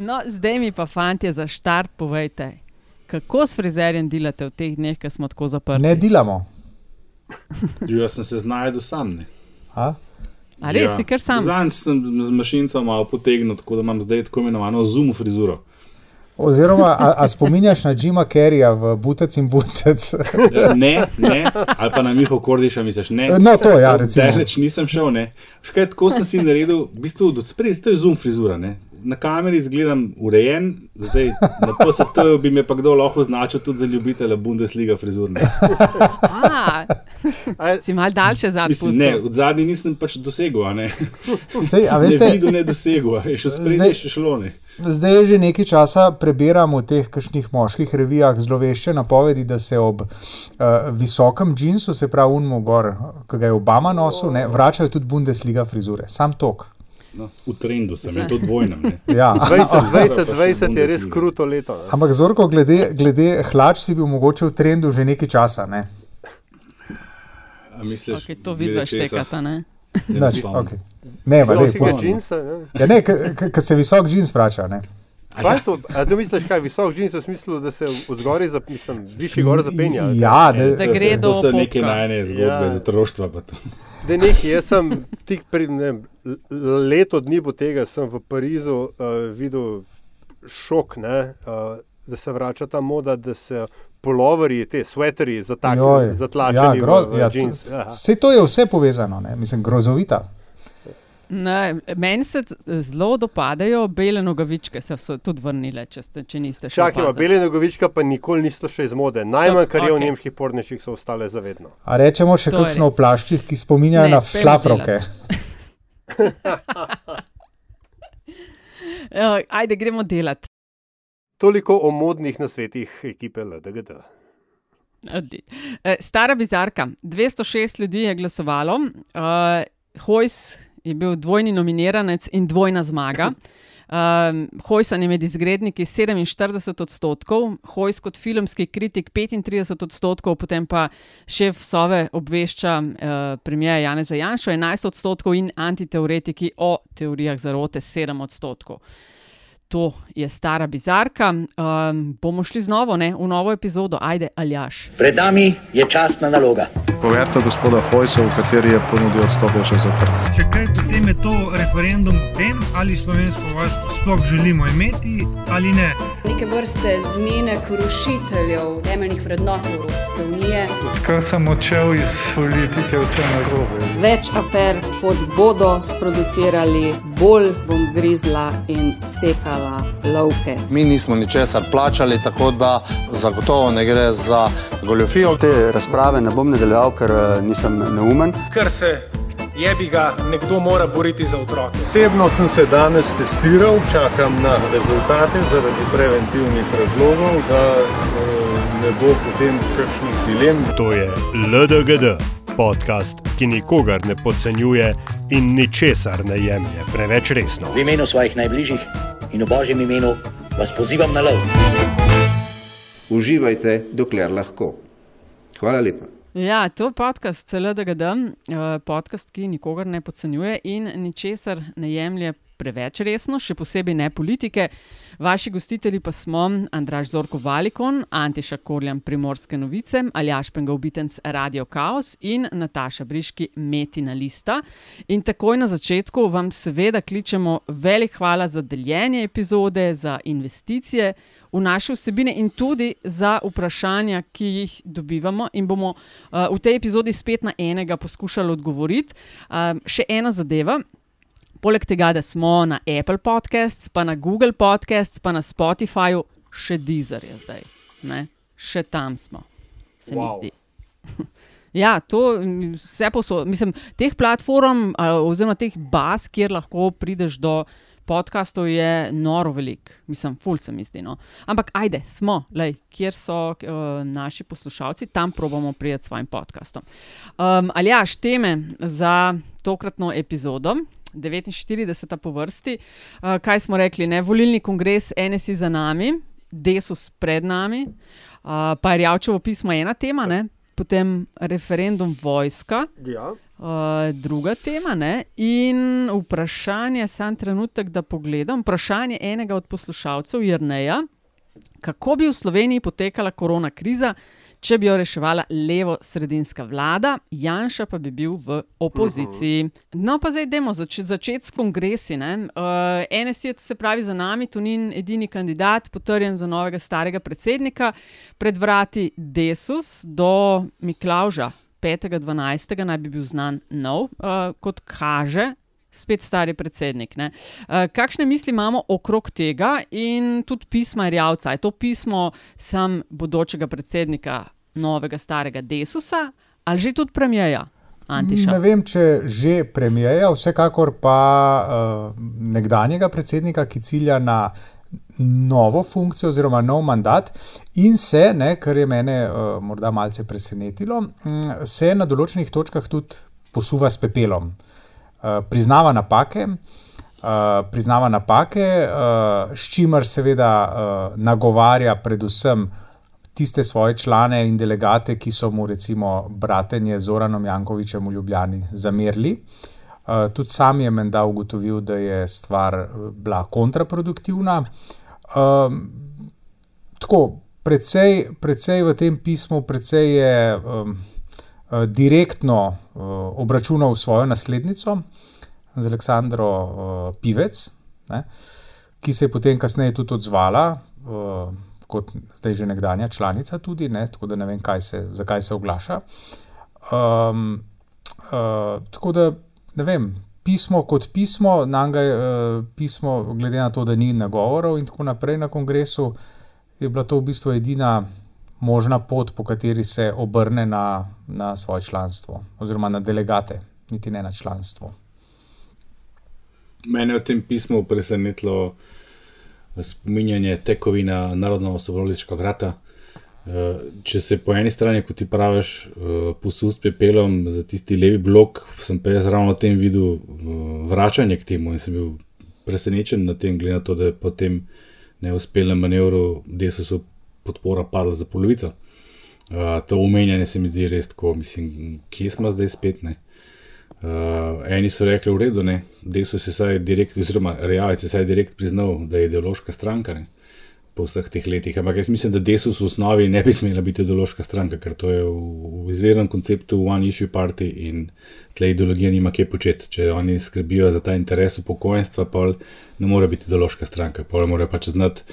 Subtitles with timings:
[0.00, 2.52] No, zdaj mi pa, fanti, za štart povejte,
[3.06, 5.82] kako s frizerjem delate v teh dneh, ko smo tako zaprti?
[5.82, 6.46] Ne delamo.
[7.88, 9.10] Jo, jaz sem se znašel sam.
[9.10, 9.26] Ne.
[9.74, 9.92] A?
[10.60, 11.44] A res si kar sam?
[11.44, 15.60] Zanj sem z mašincem malo potegnil, tako da imam zdaj tako imenovano zoom frizuro.
[16.36, 20.14] Oziroma, a, a spominjaš na Jima Carreya v Butec in Butec?
[20.74, 21.44] Ne, ne,
[21.76, 23.28] ali pa na Miho Kordiša, misliš, ne.
[23.38, 24.30] No, to ja, recimo.
[24.32, 25.32] Daleč nisem šel, ne.
[25.60, 28.78] Škaj, tako sem si naredil, v bistvu od spredaj, to je zoom frizura, ne.
[29.04, 31.26] Na kameri izgledam urejen, zdaj
[31.60, 35.40] na PST bi me pa kdo lahko označil tudi za ljubitelja Bundesliga frizurne.
[37.58, 38.68] A, si mal daljše zadnje.
[38.68, 40.90] Mislim, ne, od zadnji nisem pač dosegel, a ne.
[41.70, 44.54] Sej, a veste, ne videl, ne dosegel, še spredaj še šlo, ne.
[44.80, 50.00] Zdaj že nekaj časa prebiram v teh kakšnih moških revijah zlovešče napovedi, da se ob
[50.02, 50.08] uh,
[50.96, 52.94] visokem džinsu, se pravi unmo gor,
[53.28, 56.08] ki ga je Obama nosil, ne, vračajo tudi Bundesliga frizure.
[56.08, 56.79] Sam tok.
[57.14, 58.84] No, v trendu sem, je to dvojnem.
[59.10, 59.34] Ja.
[59.34, 61.74] 2020 je res kruto leto.
[61.74, 61.88] Ne?
[61.90, 65.66] Ampak zorko, glede, glede hlač si bil mogoče v trendu že nekaj časa.
[65.66, 65.88] Ne?
[67.74, 69.64] A misliš, okay, to vidiš štekata, ne?
[70.06, 70.78] Nač, okay.
[71.26, 72.36] Ne, pa ne, džinsa,
[72.76, 74.68] ja, ne, ker se visok džins vrača.
[74.70, 74.82] Ne?
[75.34, 79.06] Kaj to, a ti misliš, kaj visok džins v smislu, da se od zgoraj, mislim,
[79.16, 80.02] višji gor zapenja?
[80.14, 81.32] Ja, da, da gre do.
[81.32, 82.70] To so neke najne zgodbe ja.
[82.70, 83.28] za otroštva.
[84.08, 84.90] Da nekaj, jaz sem
[85.24, 85.92] tik pred ne,
[86.88, 88.90] leto dni po tega sem v Parizu uh,
[89.36, 89.82] videl
[90.46, 93.66] šok, ne, uh, da se vrača ta moda, da se
[94.00, 96.82] poloveri, te sveteri zatlačeni
[97.18, 97.30] ja,
[97.70, 97.86] ja.
[97.88, 100.24] Vse to je vse povezano, ne, mislim, grozovita.
[101.30, 106.66] Ne, meni se zelo dopadajo bele nogavičke, se so tudi vrnile, če, ste, če niste
[106.66, 107.06] še videli.
[107.06, 109.22] Čakaj, bele nogavičke pa nikoli niso še iz mode.
[109.22, 110.00] Najmanj, kar je okay.
[110.00, 111.70] v nemških porniših, so ostale zavedno.
[111.86, 114.98] A rečemo še kakšno v plaščih, ki spominjajo na šlafroke.
[119.60, 120.50] Ajde, gremo delati.
[121.38, 124.02] Toliko o modnih nasvetih ekipe LDGD.
[126.02, 126.90] Stara bizarka.
[127.02, 128.74] 206 ljudi je glasovalo.
[129.14, 129.62] Uh,
[129.98, 133.32] Hojs je bil dvojni nominiranec in dvojna zmaga.
[133.90, 140.88] Um, Hojsan je med izgredniki 47 odstotkov, Hojs kot filmski kritik 35 odstotkov, potem pa
[141.26, 148.22] šef Sove obvešča uh, premijer Janeza Janša 11 odstotkov in antiteoretiki o teorijah zarote 7
[148.22, 148.78] odstotkov.
[149.70, 151.30] To je stara bizarka.
[151.30, 154.90] Um, bomo šli znova v novo epizodo, ajde, aljaš.
[154.98, 156.66] Pred nami je časna naloga.
[157.02, 160.34] Poverite gospoda Hojsa, v kateri je ponudil odstop še zaprt.
[160.36, 165.72] Če kaj, potem je to referendum o tem, ali slovensko vojsko sploh želimo imeti ali
[165.72, 165.92] ne.
[166.24, 170.66] Neke vrste zmenek rušiteljev temeljnih vrednot Evropske unije.
[170.92, 173.80] Odkar sem odšel iz politike, vse na robu.
[174.02, 179.59] Več afer, kot bodo sproducirali, bolj bom grizla in sekala.
[180.14, 180.56] Lovke.
[180.70, 182.80] Mi nismo ničesar plačali, tako da
[183.12, 184.48] zagotovo ne gre za
[184.82, 185.36] goljofijo.
[185.36, 187.12] Te razprave ne bom nadaljeval, ker
[187.42, 188.32] nisem neumen.
[188.54, 189.10] Ker se
[189.56, 191.78] je bi ga nekdo mora boriti za otroke.
[191.88, 197.74] Osebno sem se danes testiral, čakam na rezultate zaradi preventivnih razlogov, da
[198.82, 200.64] ne bo potem kakšnih dilem.
[200.76, 201.10] To je
[201.52, 202.22] LDGD
[202.56, 204.94] podcast, ki nikogar ne podcenjuje
[205.30, 207.72] in ničesar ne jemlje preveč resno.
[207.74, 208.80] V imenu svojih najbližjih
[209.32, 210.14] in v božjem imenu
[210.58, 211.38] vas pozivam na lov.
[213.10, 214.74] Uživajte, dokler lahko.
[215.60, 216.06] Hvala lepa.
[216.34, 218.02] Ja, to je podcast CLDGD,
[218.84, 224.68] podcast, ki nikogar ne podcenjuje in ničesar ne jemlje preveč resno, še posebej ne politike.
[225.20, 232.14] Vaši gostitelji pa smo Andraš Zorko Valikon, Antiša Korjan Primorske novice, Aljaš Pengovitenc Radio Chaos
[232.20, 234.60] in Nataša Briški Metina Lista.
[235.08, 241.12] In takoj na začetku vam seveda kličemo velik hvala za deljenje epizode, za investicije
[241.52, 246.76] v naše vsebine in tudi za vprašanja, ki jih dobivamo in bomo uh, v tej
[246.76, 249.14] epizodi spet na enega poskušali odgovoriti.
[249.50, 250.80] Uh, še ena zadeva.
[251.60, 256.78] Poleg tega, da smo na Apple Podcasts, pa na Google Podcasts, pa na Spotifyju, še
[256.80, 257.66] Deezer je zdaj,
[258.08, 258.22] ne?
[258.60, 259.42] še tam smo,
[260.00, 260.40] se wow.
[260.40, 261.26] mi zdi.
[261.82, 262.40] ja, to
[262.76, 263.48] vse posod.
[263.48, 267.62] Mislim, teh platform, oziroma teh baz, kjer lahko prideš do
[268.08, 271.02] podkastov, je noro velik, mislim, ful se mi zdi.
[271.04, 271.18] No.
[271.46, 276.82] Ampak, ajde, smo, lej, kjer so uh, naši poslušalci, tam probamo priti s svojim podkastom.
[277.36, 280.74] Um, ali ja, šteme za tokratno epizodo.
[281.14, 282.16] 49.
[282.16, 282.78] po vrsti.
[283.22, 284.06] Uh, kaj smo rekli?
[284.06, 284.22] Ne?
[284.22, 286.12] Volilni kongres NSI za nami,
[286.50, 288.50] Desus pred nami, uh,
[288.82, 290.46] pa je Javčevo pismo ena tema, ne?
[290.80, 292.86] potem referendum vojska.
[293.06, 293.34] Ja.
[293.58, 295.24] Uh, druga tema ne?
[295.36, 298.60] in vprašanje, sam trenutek, da pogledam.
[298.60, 301.02] Vprašanje enega od poslušalcev, Jrneja,
[301.80, 304.14] kako bi v Sloveniji potekala korona kriza,
[304.60, 309.70] če bi jo reševala levo-sredinska vlada, Janša pa bi bil v opoziciji.
[309.94, 312.18] No, pa zdaj idemo zač začeti s kongresi.
[312.20, 317.92] Uh, NSI se pravi za nami, tu ni edini kandidat, potrjen za novega starega predsednika,
[318.38, 321.50] pred vrati Desus do Miklauža.
[321.80, 322.84] 5.12.
[322.84, 325.54] naj bi bil znan nov, uh, kot kaže,
[325.90, 327.16] spet stari predsednik.
[327.16, 331.50] Uh, kakšne misli imamo okrog tega in tudi pisma Rjavca?
[331.50, 334.44] Je to pismo sam bodočega predsednika
[334.74, 336.30] novega starega Desusa
[336.64, 337.66] ali že tudi premijeja?
[338.10, 338.50] Antiša.
[338.50, 341.18] Ne vem, če že premijeja, vsekakor pa
[341.62, 342.22] uh,
[342.56, 344.50] nekdanjega predsednika, ki cilja na
[345.22, 347.30] novo funkcijo oziroma nov mandat
[347.78, 352.90] in se, ne, kar je mene uh, morda malce presenetilo, um, se na določenih točkah
[352.90, 353.20] tudi
[353.54, 354.50] posuva s pepelom.
[354.50, 354.69] Uh,
[355.48, 356.46] priznava napake,
[357.22, 362.70] uh, priznava napake, uh, s čimer seveda uh, nagovarja predvsem
[363.34, 368.62] tiste svoje člane in delegate, ki so mu recimo bratenje z Oranom Jankovičem v Ljubljani
[368.72, 369.36] zamerili.
[370.06, 374.64] Uh, tudi sam je menda ugotovil, da je stvar bila kontraproduktivna.
[375.36, 375.90] Um,
[376.98, 380.96] tako, precej v tem pismu, precej je um,
[381.86, 383.02] direktno uh,
[383.40, 384.98] obračunal svojo naslednico,
[385.76, 387.70] z Aleksandro uh, Pivec,
[388.08, 388.24] ne,
[389.00, 390.64] ki se je potem kasneje tudi odzvala,
[391.90, 396.00] kot zdaj že nekdanja članica, tudi, ne, tako da ne vem, se, zakaj se oglaša.
[396.92, 397.62] Um,
[398.32, 399.32] uh, tako da
[399.74, 404.86] ne vem, pismo kot pismo, nanga uh, pismo, glede na to, da ni nagovorov in
[404.86, 406.14] tako naprej na kongresu,
[406.80, 408.02] je bila to v bistvu edina
[408.60, 413.60] možna pot, po kateri se obrne na, na svoje članstvo, oziroma na delegate,
[413.90, 414.94] niti ne na članstvo.
[416.86, 418.74] Mene je v tem pismu presenetilo
[419.82, 422.72] spominjanje tekovina Narodno-osvobodilnega vrata.
[423.46, 428.18] Eh, če se po eni strani, kot ti praviš, eh, posus pepelom za tisti levi
[428.18, 430.18] blok, sem pa jaz ravno na tem videl eh,
[430.90, 432.10] vračanje k temu in sem bil
[432.64, 434.60] presenečen na tem, glede na to, da je po tem
[435.20, 437.00] neuspelem manevru desusu
[437.42, 438.72] podpora padla za polovico.
[439.50, 439.56] Uh,
[439.88, 443.02] to umenjanje se mi zdi res tako, mislim, kje smo zdaj spet.
[443.02, 443.10] Uh,
[444.68, 448.56] eni so rekli, v redu, ne, desus je saj direkt, oziroma realec je saj direkt
[448.56, 450.14] priznal, da je ideološka stranka.
[450.14, 450.26] Ne
[451.00, 451.78] po vseh teh letih.
[451.78, 455.10] Ampak jaz mislim, da Desus v osnovi ne bi smela biti ideološka stranka, ker to
[455.10, 458.08] je v, v izvirnem konceptu One Issue Party in
[458.58, 459.88] tle ideologija nima kje početi.
[459.96, 462.50] Če oni skrbijo za ta interes upokojenstva, pa
[462.98, 465.24] ne more biti ideološka stranka, pa mora pač znati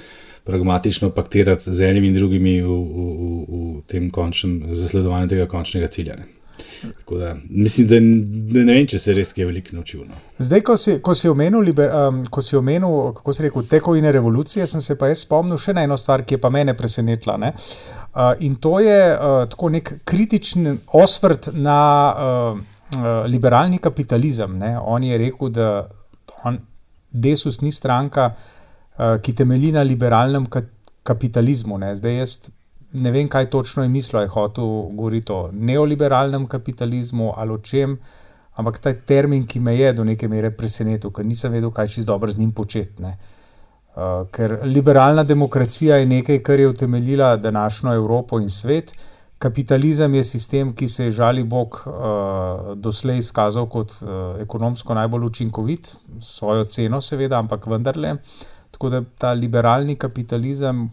[0.48, 5.90] pragmatično paktirati z enimi in drugimi v, v, v, v tem končnem zasledovanju tega končnega
[5.92, 6.16] cilja.
[6.16, 6.24] Ne.
[7.10, 10.06] Da, mislim, da ne, ne vem, če se res kaj veliko naučil.
[10.08, 10.16] No.
[10.38, 14.12] Zdaj, ko si, ko si omenil, liber, um, ko si omenil kako se reče, tekovine
[14.14, 17.36] revolucije, sem se pa jaz spomnil še na eno stvar, ki je pa mene presenetila.
[17.44, 22.60] Uh, in to je uh, tako nek kritičen osvrt na uh,
[22.96, 24.56] uh, liberalni kapitalizem.
[24.58, 24.78] Ne?
[24.80, 25.72] On je rekel, da
[26.48, 26.62] on,
[27.12, 28.57] Desus ni stranka, uh,
[29.22, 30.62] ki temelji na liberalnem ka
[31.08, 31.78] kapitalizmu.
[31.78, 31.94] Ne?
[31.96, 32.32] Zdaj jaz
[32.92, 37.98] ne vem, kaj točno je mislil, je hotel govoriti o neoliberalnem kapitalizmu ali o čem,
[38.56, 42.06] ampak ta termin, ki me je do neke mere presenetil, ker nisem vedel, kaj čez
[42.06, 43.02] dobro z njim početi.
[43.02, 48.92] Uh, ker liberalna demokracija je nekaj, kar je utemeljila današnjo Evropo in svet.
[49.38, 55.24] Kapitalizem je sistem, ki se je žali Bog uh, doslej izkazal kot uh, ekonomsko najbolj
[55.24, 58.16] učinkovit, svojo ceno, seveda, ampak vendarle.
[58.70, 60.88] Tako da ta liberalni kapitalizem,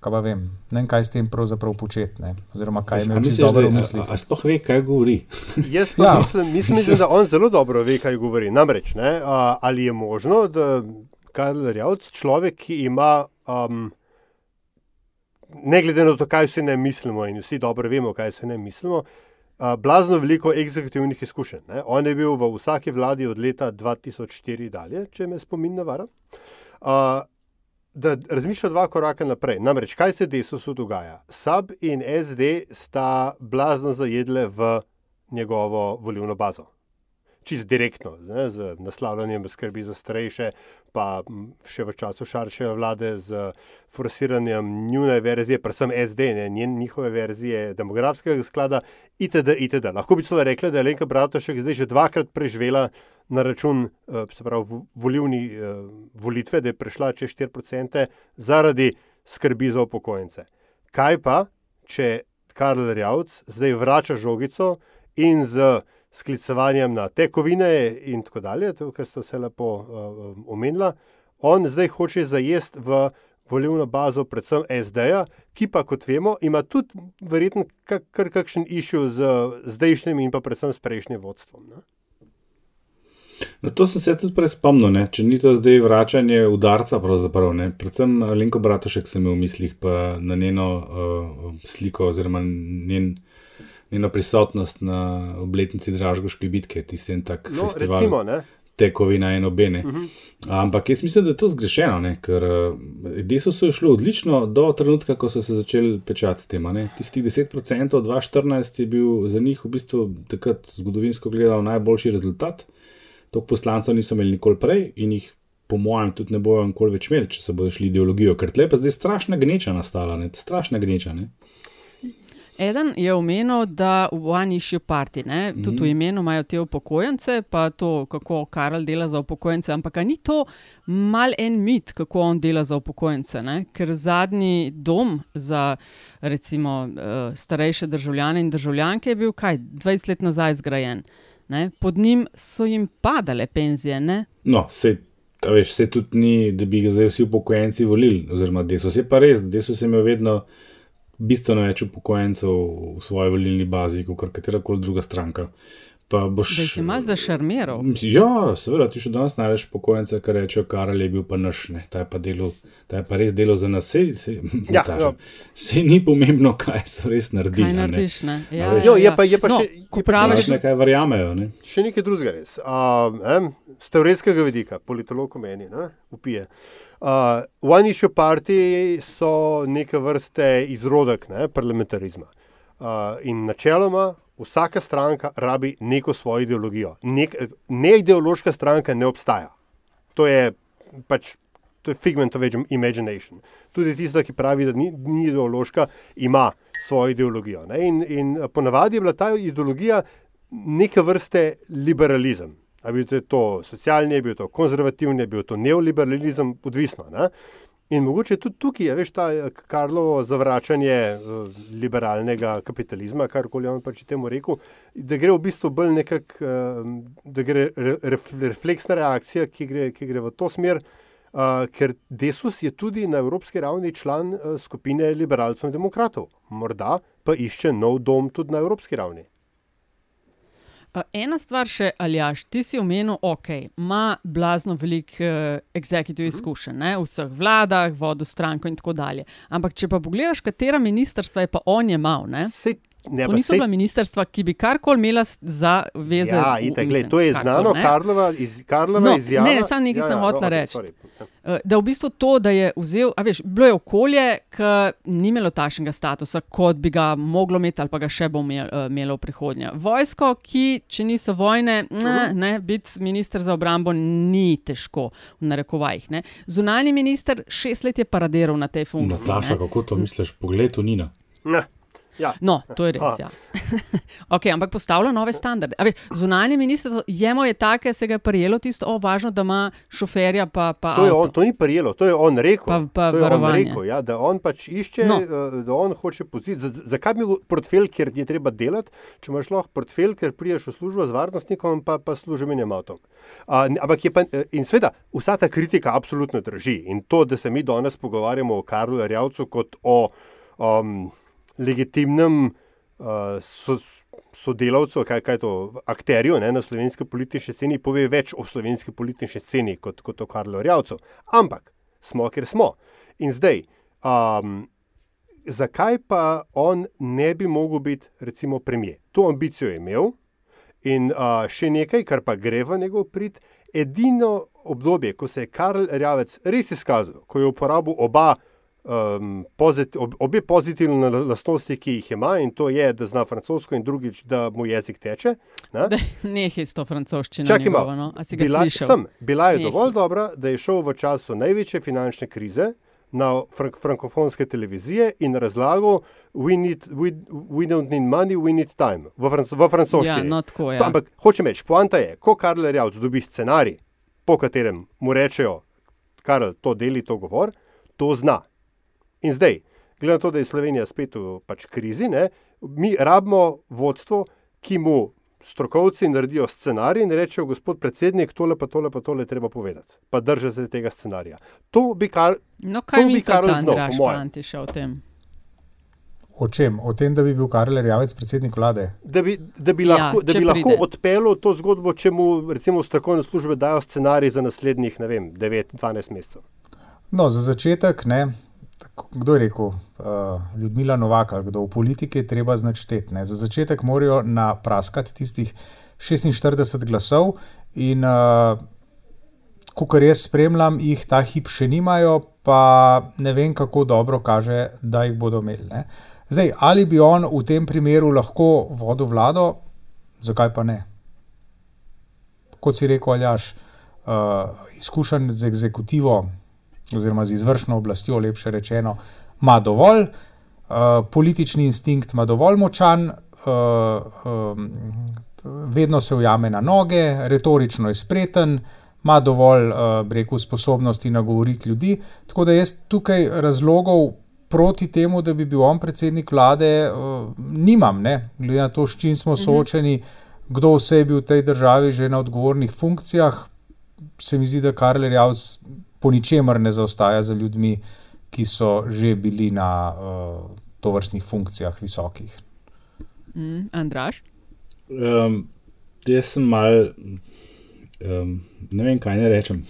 [0.00, 2.22] kaj pa vem, ne vem, kaj s tem pravzaprav početi.
[2.54, 4.08] Oziroma, kaj ima čisto dobro v mislih.
[4.10, 5.18] A sploh ve, kaj govori.
[5.76, 6.16] Jaz ja.
[6.18, 8.50] mislim, mislim, da on zelo dobro ve, kaj govori.
[8.50, 10.82] Namreč, ne, a, ali je možno, da
[11.32, 13.26] Karl Rjavc, človek, ki ima.
[13.46, 13.92] Um,
[15.64, 18.56] Ne glede na to, kaj se ne mislimo, in vsi dobro vemo, kaj se ne
[18.58, 21.60] mislimo, uh, blazno veliko eksekutivnih izkušenj.
[21.68, 21.82] Ne?
[21.86, 26.04] On je bil v vsaki vladi od leta 2004 dalje, če me spomin navara.
[26.04, 26.65] Uh,
[27.94, 29.60] da razmišlja dva koraka naprej.
[29.60, 31.24] Namreč, kaj se desusu dogaja?
[31.28, 34.80] SAB in SD sta blazno zajedle v
[35.30, 36.75] njegovo volilno bazo.
[37.46, 40.48] Čist direktno, ne, z naslavljanjem skrbi za starejše,
[40.90, 41.22] pa
[41.62, 43.52] še v času Šarčeve vlade z
[43.94, 48.80] forsiranjem njune verzije, predvsem SD, ne, njihove verzije demografskega sklada,
[49.22, 49.54] itd.
[49.62, 49.94] itd.
[49.94, 52.88] Lahko bi celo rekla, da je Lenka Bratušek zdaj že dvakrat preživela
[53.28, 59.86] na račun eh, pravi, volivni, eh, volitve, da je prišla čez 4% zaradi skrbi za
[59.86, 60.50] upokojence.
[60.90, 61.44] Kaj pa,
[61.86, 62.26] če
[62.56, 64.78] Karl Rjavc zdaj vrača žogico
[65.16, 65.82] in z
[66.16, 67.68] sklicevanjem na tekovine
[68.08, 70.94] in tako dalje, to, kar ste vse lepo uh, omenila.
[71.44, 73.08] On zdaj hoče zajesti v
[73.50, 79.28] volilno bazo, predvsem SD-ja, ki pa, kot vemo, ima tudi verjetno kar, kakšen išil z
[79.76, 81.68] zdajšnjim in pa predvsem s prejšnjim vodstvom.
[81.70, 81.84] Ne?
[83.60, 85.04] Na to sem se tudi prej spomnil, ne?
[85.12, 87.52] če ni to zdaj vračanje udarca, pravzaprav.
[87.56, 87.70] Ne?
[87.78, 89.76] Predvsem Lenko Bratošek sem imel v mislih
[90.20, 93.16] na njeno uh, sliko oziroma njen,
[93.90, 95.00] njeno prisotnost na
[95.38, 98.00] obletnici Dražgoške bitke, tisti en tak No, festival.
[98.00, 98.42] recimo, ne.
[98.76, 99.82] Tekovina in obene.
[99.86, 100.02] Mhm.
[100.48, 102.16] Ampak jaz mislim, da je to zgrešeno, ne?
[102.20, 102.42] ker
[103.22, 106.64] deso so šlo odlično do trenutka, ko so se začeli pečati s tem.
[106.98, 112.66] Tistih 10% 2014 je bil za njih v bistvu takrat zgodovinsko gledano najboljši rezultat.
[113.30, 115.32] Toliko poslancev niso imeli nikoli prej in jih,
[115.66, 118.36] po mojem, tudi ne bojo nikoli več imeli, če se bodo šli ideologijo.
[118.38, 120.28] Ker tle pa zdaj strašna gneča nastala, ne?
[120.32, 121.12] strašna gneča.
[121.12, 121.30] Ne?
[122.58, 125.62] Eden je omenil, da v One Issue Party, ne, Mhm.
[125.62, 129.72] tudi v imenu imajo te upokojence, pa to, kako Karel dela za upokojence.
[129.72, 130.44] Ampak a ni to
[130.86, 133.42] mal en mit, kako on dela za upokojence?
[133.42, 133.64] Ne?
[133.72, 135.76] Ker zadnji dom za
[136.20, 136.98] recimo uh,
[137.36, 141.02] starejše državljane in državljanke je bil kaj 20 let nazaj zgrajen.
[141.48, 141.70] Ne?
[141.78, 144.00] Pod njim so jim padale penzije.
[144.00, 144.24] Ne?
[144.44, 144.96] No, se,
[145.44, 149.18] veš, se tudi ni, da bi ga zdaj vsi upokojenci volili, oziroma desus je pa
[149.18, 150.44] res, desus je imel vedno
[151.18, 152.54] bistveno več upokojencev
[152.94, 155.48] v svoji volilni bazi, kot katera koli druga stranka.
[156.08, 156.52] Pa boš.
[156.56, 157.80] Da je malo zašarmiral.
[158.00, 161.82] Ja, seveda, ti še danes najdeš pokojence, ki rečejo, Karel je bil pa naš, ne,
[161.90, 162.52] ta je pa, delo,
[162.86, 164.36] ta je pa res delo za nas, sej, sej,
[164.70, 165.10] Ja, ja.
[165.52, 167.66] sej ni pomembno, kaj so res naredili.
[167.66, 168.38] Kaj narediš, ne?
[168.46, 171.34] A Ja, veš, Jo, je pa, je pa No, še, ko praviš- Nekaj verjamejo.
[171.34, 171.50] Ne?
[171.66, 172.54] še nekaj drugega res.
[172.58, 176.46] Uh, Z teoretskega vidika, politolog meni, ne, upije.
[176.46, 182.26] Uh, One issue party so neke vrste izrodek ne, parlamentarizma.
[182.76, 186.96] Uh, in načeloma vsaka stranka rabi neko svojo ideologijo.
[187.02, 187.36] Nek,
[187.68, 189.52] neideološka stranka ne obstaja.
[190.14, 190.52] To je
[191.08, 191.36] pač
[191.86, 193.40] to je figment of imagination.
[193.72, 195.86] Tudi tista, ki pravi, da ni, ni ideološka,
[196.16, 196.50] ima
[196.86, 197.62] svojo ideologijo.
[197.66, 197.78] Ne?
[197.86, 200.02] In, in ponavadi je bila ta ideologija
[200.50, 202.56] neke vrste liberalizem.
[202.86, 207.08] A bil to, to socialni, je bil to konzervativni, je bil to neoliberalizem, odvisno.
[207.10, 207.30] Ne?
[207.94, 213.78] In mogoče tudi tukaj je veš, ta eh, Karlovo zavračanje uh, liberalnega kapitalizma, karkoli on
[213.82, 214.58] pač temu rekel,
[214.94, 216.88] da gre v bistvu bolj nekako, uh,
[217.22, 220.82] da gre re, ref, refleksna reakcija, ki gre, ki gre v to smer,
[221.76, 226.30] ker Desus je tudi na evropski ravni član skupine liberalcev in demokratov.
[226.48, 226.96] Morda
[227.28, 229.26] pa išče nov dom tudi na evropski ravni.
[231.12, 236.34] Ena stvar še, Aljaš, ti si omenil, ok, ima blazno veliko uh, executive Mhm.
[236.36, 239.24] izkušenj ne, v vseh vladah, vodil stranko in tako dalje.
[239.48, 242.48] Ampak, če pa pogledaš, katera ministrstva je pa on imel, ne?
[242.48, 242.78] Sej,
[243.08, 246.30] ne, to niso sej- bila ministrstva, ki bi karkoli imela za veze.
[246.32, 247.82] Ja, v- itak, mislim, gled, to je karkoli, znano, ne.
[247.82, 249.44] Karlova, iz, Karlova No, izjava.
[249.44, 250.76] ne, ne, samo nekaj ja, sem ja, hotela no, reči.
[250.76, 250.90] sorry.
[251.44, 254.62] Uh, Da v bistvu to, da je vzel, a veš, bilo je okolje, ki
[255.06, 258.66] ni imelo takšnega statusa, kot bi ga moglo imeti, ali pa ga še bo imel-
[258.66, 259.70] eh, imelo v prihodnje.
[259.74, 262.36] Vojsko, ki, če niso vojne, ne, Mhm.
[262.36, 265.10] ne, biti minister za obrambo ni težko,
[265.40, 266.10] v narekovajih.
[266.10, 266.22] Ne.
[266.46, 269.28] Zunani minister šest let je paradiral na tej funkciji.
[269.28, 269.58] Nataša, ne.
[269.58, 270.32] kako to misliš?
[270.32, 271.10] Poglej, to Nina.
[271.44, 271.62] Ne.
[272.18, 272.32] Ja.
[272.40, 273.18] No, to je res.
[273.18, 273.28] Ja.
[274.34, 275.74] okay, ampak postavlja nove standarde.
[275.78, 279.42] A Veš, zunanje ministrstvo jemo je take, se ga je prijelo tisto, o, važno, da
[279.42, 279.58] ima
[279.88, 280.46] šoferja.
[280.46, 282.66] Pa, pa To, on, to ni prijelo, to je on rekel.
[282.66, 283.64] Pa- pa to je on varovanje.
[283.64, 285.18] rekel ja, da on pač išče, No.
[285.20, 285.50] no.
[285.62, 286.60] da on hoče poziti.
[286.84, 290.72] Zakaj bi bil portfelj, ker je treba delati, če imaš lahko portfelj, ker priješ v
[290.72, 292.98] službo z varnostnikom, pa, pa služi menjem avtom.
[293.46, 296.76] Uh, ampak je pa, eh, in sveda, vsa ta kritika absolutno drži.
[296.86, 300.08] In to, da se mi danes pogovarjamo o Karlu Rjavcu kot o
[300.58, 301.10] um,
[301.58, 303.78] legitimnem uh, so,
[304.36, 305.52] sodelavcu, kaj, kaj to,
[305.86, 310.28] akterju ne, na slovenski politični sceni, pove več o slovenski politični sceni kot, kot o
[310.30, 310.98] Karlu Rjavcu.
[311.32, 312.74] Ampak smo, ker smo.
[313.18, 313.64] In zdaj,
[314.04, 314.66] um,
[315.46, 316.22] zakaj pa
[316.52, 318.98] on ne bi mogel biti, recimo, premijer?
[319.12, 320.12] To ambicijo je imel
[320.86, 323.40] in uh, še nekaj, kar pa gre v njegov prid.
[323.76, 328.34] Edino obdobje, ko se je Karl Rjavec res izkazal, ko je uporabil oba
[328.86, 333.74] um, pozit, ob, obe pozitivne lastnosti, ki jih ima, in to je, da zna francosko,
[333.74, 335.34] in drugič, da mu jezik teče.
[335.72, 335.88] Ne?
[336.36, 337.46] Nehaj s to francoščino.
[337.46, 337.96] Čakaj malo.
[337.96, 338.12] no.
[338.38, 338.88] Bila, slišal?
[338.88, 339.70] sem, bila je Nehaj.
[339.70, 342.72] dovolj dobra, da je šel v času največje finančne krize
[343.12, 346.00] na frank frankofonske televizije in razlagal,
[346.34, 350.24] we, need, we, we don't need money, we need time, v, franc v francoščini.
[350.26, 350.78] Ja, no, tako je.
[350.78, 353.78] Pa, ampak hočem reči, poanta je, ko Karl Rjavc dobi scenarij,
[354.26, 355.60] po katerem mu rečejo,
[356.26, 357.54] Karl, to deli, to govor,
[357.96, 358.42] to zna.
[359.22, 359.60] In zdaj,
[360.00, 362.28] glede na to, da je Slovenija spet v pač krizi, ne,
[362.60, 364.24] mi rabimo vodstvo,
[364.60, 369.26] ki mu strokovci naredijo scenarij in rečejo, gospod predsednik, tole pa tole pa tole je
[369.26, 369.94] treba povedati.
[370.10, 371.38] Pa držite se tega scenarija.
[371.70, 372.36] To bi kar.
[372.58, 374.30] No, kaj bi ta znal, po mojem.
[374.56, 374.96] O tem?
[376.38, 376.80] O čem?
[376.80, 378.90] O tem, da bi bil Karel Rjavec predsednik vlade.
[379.04, 380.82] Da bi, da bi Ja, lahko, da bi lahko pride.
[380.82, 386.10] odpeljal to zgodbo, če mu recimo strokovne službe dajo scenarij za naslednjih, ne vem, 9-12
[386.10, 386.42] mesecev.
[387.10, 388.26] No, za začetek, ne,
[388.78, 389.76] tako, kdo je rekel, uh,
[390.56, 393.10] Ljudmila Novak, ali kdo v politiki je treba značtet.
[393.10, 393.26] Ne.
[393.26, 395.54] Za začetek morajo napraskati tistih
[395.98, 397.36] 46 glasov
[397.74, 398.58] in uh,
[399.88, 405.04] kar jaz spremljam, jih ta hip še nimajo, pa ne vem, kako dobro kaže, da
[405.04, 405.68] jih bodo imeli.
[405.68, 405.84] Ne.
[406.28, 409.46] Zdaj, ali bi on v tem primeru lahko vodil vlado,
[410.24, 410.80] zakaj pa ne?
[412.60, 413.52] Kot si rekel, Aljaš,
[414.06, 416.24] uh, izkušen z ekzekutivo,
[416.94, 418.96] oziroma z izvršno oblastjo, lepše rečeno,
[419.42, 420.76] ima dovolj, uh,
[421.10, 423.12] politični instinkt ima dovolj močan, uh,
[424.24, 424.70] um,
[425.44, 428.60] vedno se ujame na noge, retorično je spreten,
[429.04, 429.74] ima dovolj, uh,
[430.10, 432.00] rekel, sposobnosti nagovoriti ljudi.
[432.26, 434.10] Tako da jaz tukaj razlogov
[434.48, 438.30] proti temu, da bi bil on predsednik vlade, uh, nimam, ne?
[438.38, 440.02] glede na to, s čim smo soočeni,
[440.48, 443.46] kdo vse je bil v tej državi že na odgovornih funkcijah.
[444.18, 445.58] Se mi zdi, da Karel Javc
[446.06, 447.80] po ničemer ne zaostaja za ljudmi,
[448.30, 452.36] ki so že bili na uh, tovrstnih funkcijah visokih.
[453.34, 454.22] Mm, Andraš?
[454.88, 455.48] Um,
[456.06, 456.92] jaz sem mal,
[458.06, 458.38] um,
[458.70, 459.64] ne vem, kaj ne rečem.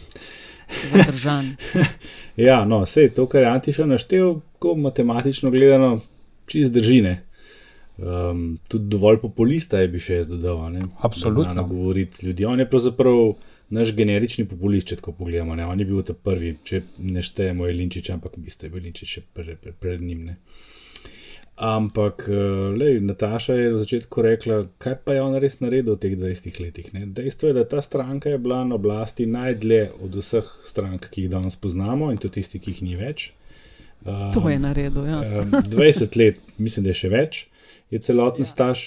[0.93, 1.55] Zadržan.
[2.49, 5.95] ja, no, vse to, kar je Antiša naštel, ko matematično gledano,
[6.47, 7.23] čist držine.
[7.97, 10.67] Um, tudi dovolj populista je bi še jaz dodal.
[10.75, 10.85] Ne?
[11.01, 11.49] Absolutno.
[11.49, 12.45] Znano govoriti ljudi.
[12.45, 13.23] On je pravzaprav
[13.75, 15.57] naš generični populist, če tako pogledamo.
[15.59, 15.67] Ne?
[15.67, 19.57] On je bil ta prvi, če ne štejemo Jelinčiča, ampak vi ste bili še pred,
[19.63, 20.25] pred, pred njim.
[20.31, 20.37] Ne?
[21.57, 22.27] Ampak,
[22.77, 26.61] lej, Nataša je v začetku rekla, kaj pa je on res naredil v teh 20
[26.61, 26.91] letih.
[26.93, 27.07] Ne?
[27.17, 31.33] Dejstvo je, da ta stranka je bila na oblasti najdlje od vseh strank, ki jih
[31.33, 33.31] danes poznamo, in to tisti, ki jih ni več.
[34.05, 35.09] Um, To je naredil.
[35.09, 35.23] Ja.
[35.41, 37.41] um, 20 let, mislim, da je še več,
[37.89, 38.53] je celoten ja.
[38.53, 38.85] staž.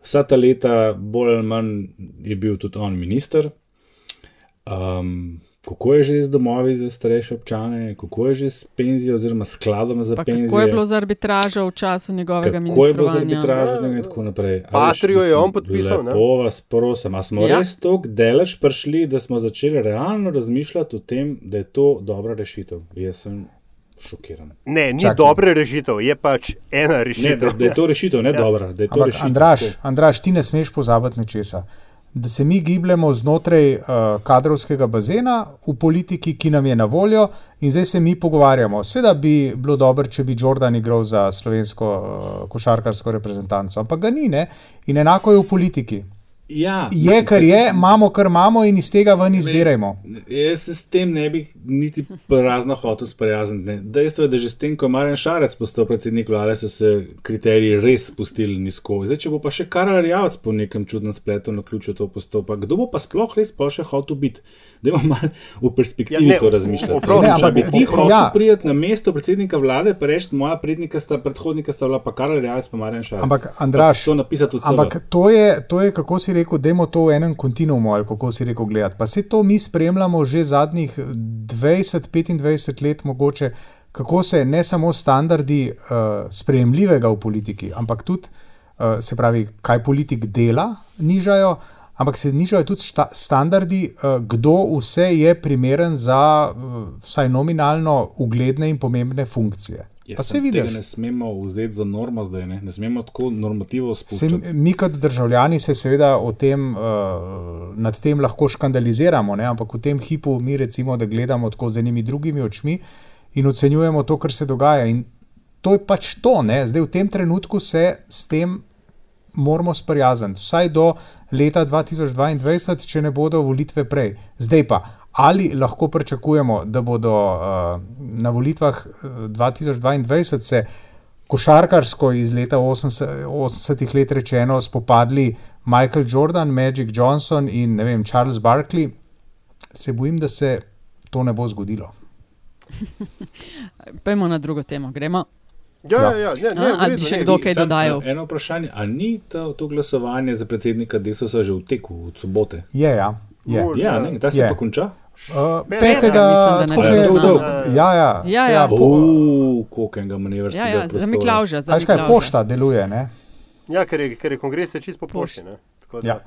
[0.00, 1.70] Vsa ta leta, bolj ali manj,
[2.24, 3.52] je bil tudi on minister.
[4.68, 9.44] Um, kako je že z domovi za starejše občane, kako je že s penzijo, oziroma
[9.44, 10.46] skladom za Pa penzijo?
[10.46, 14.22] kako je bilo z arbitražo v času njegovega Kako je bilo z arbitražo in tako
[14.22, 14.62] naprej?
[14.62, 16.10] A Patrijo je on podpisal, ne?
[16.10, 17.58] Lepo vas prosim, a smo Ja.
[17.58, 22.34] res tako delež prišli, da smo začeli realno razmišljati o tem, da je to dobra
[22.34, 22.80] rešitev.
[22.94, 23.46] Jaz sem
[23.98, 24.50] šokiran.
[24.66, 25.16] Ne, ni Čakaj.
[25.16, 27.38] dobre rešitev, je pač ena Ne, rešitev.
[27.38, 28.38] da, da je to rešitev, ne Ja.
[28.38, 28.72] dobra.
[28.72, 29.26] Da je to Ampak, rešitev.
[29.26, 29.78] Andraš, tako.
[29.82, 31.62] Andraš, ti ne smeš pozabiti nečesa.
[32.16, 33.82] Da se mi gibljemo znotraj uh,
[34.22, 35.34] kadrovskega bazena
[35.66, 37.26] v politiki, ki nam je na voljo,
[37.60, 38.80] in zdaj se mi pogovarjamo.
[38.84, 44.10] Seveda bi bilo dobro, če bi Jordan igral za slovensko uh, košarkarsko reprezentanco, ampak ga
[44.10, 44.46] ni, ne?
[44.86, 46.02] in enako je v politiki.
[46.48, 49.96] Ja, Je, kar je, imamo, kar imamo, in iz tega ven izbirajmo.
[50.28, 53.80] Jaz se s tem ne bi niti prazno hotel sprijazniti.
[53.82, 57.06] Dejstvo je, da že s tem, ko je Marjan Šarec postal predsednik vlade, so se
[57.22, 59.00] kriteriji res spustili nizko.
[59.04, 62.46] Zdaj, če bo pa še Karel Javec po nekem čudnem spletu na ključu to postal,
[62.46, 64.44] pa kdo bo pa sploh res pa še hotel biti?
[64.82, 65.32] Da imamo malo
[65.62, 66.92] v perspektivi Ja, ne, ja, to razmišljati.
[66.92, 68.22] oprosti, Če bi ti hotel ja.
[68.22, 68.30] ja.
[68.34, 70.60] priti na mesto predsednika vlade, pa reči, moja
[71.00, 73.24] sta, predhodnika sta bila pa Karel Javec, pa Marjan Šarec.
[73.24, 76.68] Ampak, Pa Andraš, to napisati v ampak to je, to je, kako si rekel, da
[76.68, 78.96] je to v enem kontinuumu, ali kako si rekel, gledati.
[78.98, 83.50] Pa se to mi spremljamo že zadnjih 20-25 let, mogoče,
[83.92, 88.28] kako se ne samo standardi uh, sprejemljivega v politiki, ampak tudi,
[88.78, 91.56] uh, se pravi, kaj politik dela, nižajo.
[91.96, 98.10] Ampak se nižajo tudi šta, standardi, uh, kdo vse je primeren za uh, vsaj nominalno
[98.16, 99.95] ugledne in pomembne funkcije.
[100.06, 103.94] Ja, pa se tega Ne smemo vzeti za normo zdaj, ne, ne smemo tako normativo
[103.94, 104.52] Se, spuščati.
[104.52, 106.82] mi kot državljani se seveda o tem, uh,
[107.76, 109.44] nad tem lahko škandaliziramo, ne?
[109.44, 112.78] ampak v tem hipu mi recimo, da gledamo tako z enimi drugimi očmi
[113.34, 114.86] in ocenjujemo to, kar se dogaja.
[114.86, 115.04] In
[115.60, 116.62] to je pač to, ne?
[116.68, 118.60] zdaj v tem trenutku se s tem
[119.36, 120.94] moramo sprijazniti, vsaj do
[121.32, 124.14] leta 2022, če ne bodo volitve prej.
[124.38, 124.80] Zdaj pa,
[125.16, 130.64] ali lahko pričakujemo, da bodo uh, na volitvah uh, 2022 se
[131.26, 138.04] košarkarsko iz leta 80, 80 let rečeno spopadli Michael Jordan, Magic Johnson in ne vem,
[138.04, 138.90] Charles Barkley,
[139.72, 140.60] se bojim, da se
[141.10, 141.92] to ne bo zgodilo.
[144.04, 145.24] Pejmo na drugo temo, gremo.
[145.90, 148.02] Ja, ja, ja, ne, ne, A, ali bi še kdo kaj dodajal?
[148.04, 152.64] Eno vprašanje, ali ni to, to glasovanje za predsednika Desosa že v teku od sobote?
[152.72, 153.14] Je, ja.
[153.46, 153.64] Je.
[153.64, 153.84] Možno.
[153.84, 154.48] Ja, ne, ta se Je.
[154.48, 154.90] pa konča.
[155.26, 155.34] Uh,
[155.66, 157.40] Ne, petega, da tako je, znano.
[157.70, 158.68] ja, ja, Ja, ja.
[158.68, 158.76] po-
[159.66, 161.56] koliko enega Ja, manevrskega ja, za Miklauža.
[161.58, 163.08] a veš kaj, pošta deluje, ne?
[163.68, 165.42] Ja, ker je, ker je kongres je čisto po pošti.
[165.42, 165.56] ne.
[165.80, 166.20] Tako da- Ja.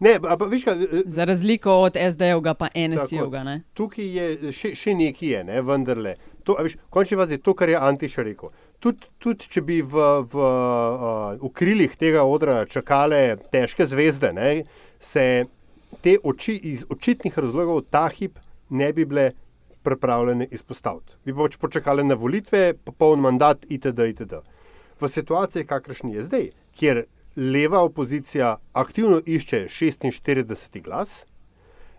[0.00, 3.42] Ne, a pa, viš, kaj, eh, Za razliko od SD-jevga, pa NSI-jevga.
[3.42, 3.62] ne.
[3.74, 6.14] Tukaj je še, še nekaj, je, ne, vendarle.
[6.44, 8.48] To, a veš, končni fazi je to, kar je Antiš rekel.
[8.78, 13.20] Tudi tud, če bi v, v, uh, v krilih tega odra čakale
[13.50, 14.64] težke zvezde, ne,
[15.00, 15.44] se
[16.00, 18.38] te oči iz očitnih razlogov ta hip
[18.70, 19.32] ne bi bile
[19.82, 21.16] pripravljene izpostaviti.
[21.24, 24.08] Bi pač počakale na volitve, popoln mandat itd.
[24.12, 24.42] itd.
[25.00, 27.04] V situaciji, kakršni je zdaj, kjer
[27.36, 31.24] leva opozicija aktivno išče 46 glas,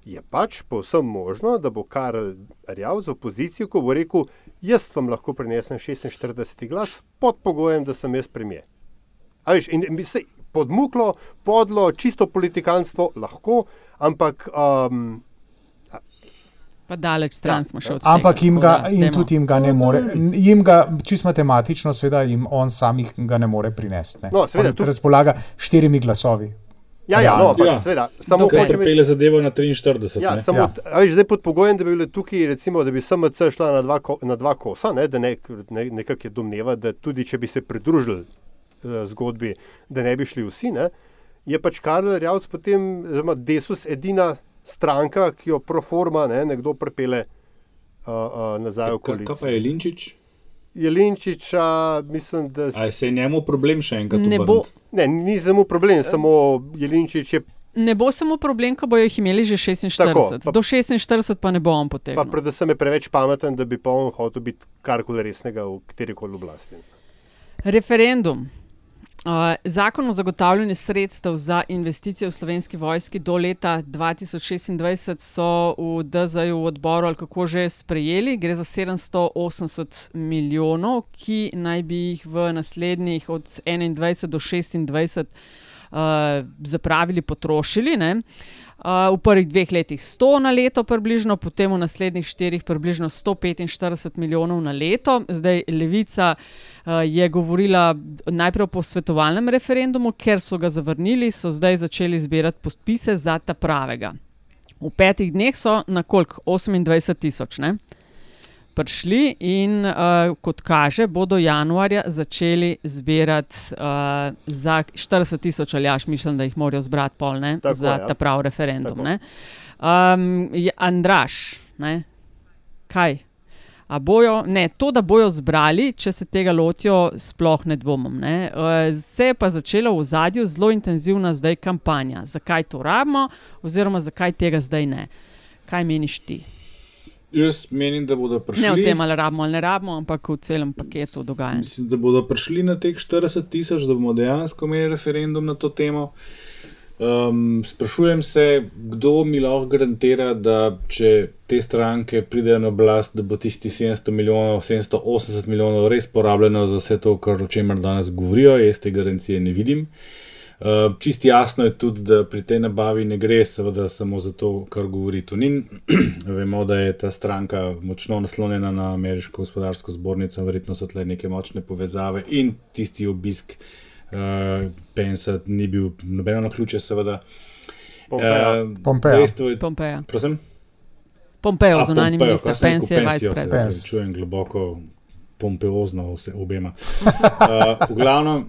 [0.05, 2.33] je pač povsem možno, da bo Karel
[2.67, 4.25] Rjav z opozicijo, ko bo rekel,
[4.61, 8.65] jaz vam lahko prinesem 46 glas, pod pogojem, da sem jaz premijer.
[9.43, 13.63] A veš, in in se, podmuklo, podlo, čisto politikanstvo lahko,
[13.99, 15.21] ampak um,
[16.89, 18.45] Pa daleč stran smo še od Ampak tega.
[18.45, 19.13] jim tako ga, da in dajmo.
[19.13, 19.99] tudi jim ga ne more,
[20.33, 24.23] jim ga, čisto matematično, seveda, jim on samih ga ne more prinesti.
[24.23, 24.31] Ne.
[24.33, 26.49] No, seveda, tu- razpolaga štirimi glasovi.
[27.07, 27.75] Ja, ja, no, ampak ja.
[27.81, 30.21] seveda, samo Dokler hočem pripelje zadevo na 43.
[30.21, 30.41] Ja, ne.
[30.41, 30.69] samo, ja.
[30.85, 33.81] A, veš, zdaj pod pogojem, da bi bile tukaj, recimo, da bi SMC šla na
[33.81, 35.35] dva, ko, na dva kosa, ne, da ne,
[35.69, 38.25] ne, nekako je domneva, da tudi če bi se pridružili
[38.83, 39.53] zgodbi,
[39.89, 40.89] da ne bi šli vsi, ne,
[41.45, 46.73] je pač Karel Rjavc potem, oziroma Desus, edina stranka, ki jo pro forma ne, nekdo
[46.73, 50.15] prepele uh, uh, nazaj v Kaj kaj pa je Linčič?
[50.79, 54.61] Jelinčiča, mislim, da Ali se je njemu problem še enkrat Ne bo-?
[54.91, 56.29] Ne, ni samo problem, samo
[56.77, 57.41] Jelinčič je
[57.75, 59.97] Ne bo samo problem, ko bojo jih imeli že 46.
[59.97, 62.25] Tako, pa- Do 46 pa ne bo on Pa potegnil.
[62.25, 66.35] predvsem je preveč pameten, da bi pa on hotel biti karkoli resnega v kateri koli
[66.35, 66.75] oblasti.
[67.63, 68.49] Referendum.
[69.25, 76.03] Uh, zakon o zagotavljanju sredstev za investicije v slovenski vojski do leta 2026 so v
[76.03, 78.37] DZJ v odboru ali kako že sprejeli.
[78.37, 85.25] Gre za 780 milijonov, ki naj bi jih v naslednjih od 21 do 26
[85.91, 87.97] uh, zapravili, potrošili.
[87.97, 88.15] Ne?
[88.15, 88.23] Uh,
[88.83, 94.61] v prvih dveh letih 100 na leto, približno, potem v naslednjih štirih približno 145 milijonov
[94.63, 95.21] na leto.
[95.27, 101.77] Zdaj Levica uh, je govorila najprej o posvetovalnem referendumu, ker so ga zavrnili, so zdaj
[101.83, 104.13] začeli zbirati podpise za ta pravega.
[104.79, 106.39] V petih dneh so na koliko?
[106.45, 107.59] 28 tisoč.
[107.59, 107.75] ne?
[108.79, 116.07] Prišli in uh, kot kaže, bodo januarja začeli zbirati uh, za 40 tisoč ali až,
[116.07, 118.05] mislim, da jih morajo zbrati pol ne, Tako, za ja.
[118.07, 118.97] ta prav referendum.
[118.97, 119.03] Tako.
[119.03, 119.19] ne.
[119.79, 122.03] Um, Andraš, ne?
[122.87, 123.17] kaj?
[123.87, 128.19] A bojo, ne, to, da bojo zbrali, če se tega lotijo, sploh ne dvomim.
[128.21, 128.35] Ne.
[128.53, 132.21] Uh, se je pa začela v zadju zelo intenzivna zdaj kampanja.
[132.25, 133.27] Zakaj to rabimo,
[133.65, 135.07] oziroma zakaj tega zdaj ne?
[135.69, 136.39] Kaj meniš ti?
[137.31, 138.65] Jaz menim, da bodo prišli.
[138.65, 141.57] Ne o tem, ali rabimo ali ne rabimo, ampak v celem paketu dogajanj.
[141.57, 145.69] Mislim, da bodo prišli na teh 40 tisoč, da bomo dejansko imeli referendum na to
[145.69, 146.11] temo.
[146.99, 153.23] Um, sprašujem se, kdo mi lahko garantira, da če te stranke pridejo na oblast, da
[153.23, 158.11] bo tisti 700 milijonov, 780 milijonov res porabljeno za vse to, kar, o čemer danes
[158.11, 158.57] govorijo.
[158.57, 159.85] Jaz te garancije ne vidim.
[159.85, 160.28] Uh,
[160.99, 164.87] čist jasno je tudi, da pri tej nabavi ne gre seveda samo za to, kar
[164.87, 165.63] govori Tunin.
[166.27, 171.29] Vemo, da je ta stranka močno naslonjena na ameriško gospodarsko zbornico, verjetno so tle neke
[171.29, 173.53] močne povezave in tisti obisk
[174.11, 177.21] uh, Pensa ni bil nobeno na ključe, seveda.
[178.09, 178.55] Pompeja.
[178.55, 179.15] Eh, Pompeja.
[179.15, 180.03] je- Pompeja.
[180.07, 180.39] Prosim?
[181.41, 182.55] Pompeo, A, zunanji minister?
[182.61, 183.87] Pence je vice Pence.
[183.87, 184.79] Čujem globoko
[185.37, 186.73] pompeozno vse obema.
[187.01, 188.43] Uh, v glavnem,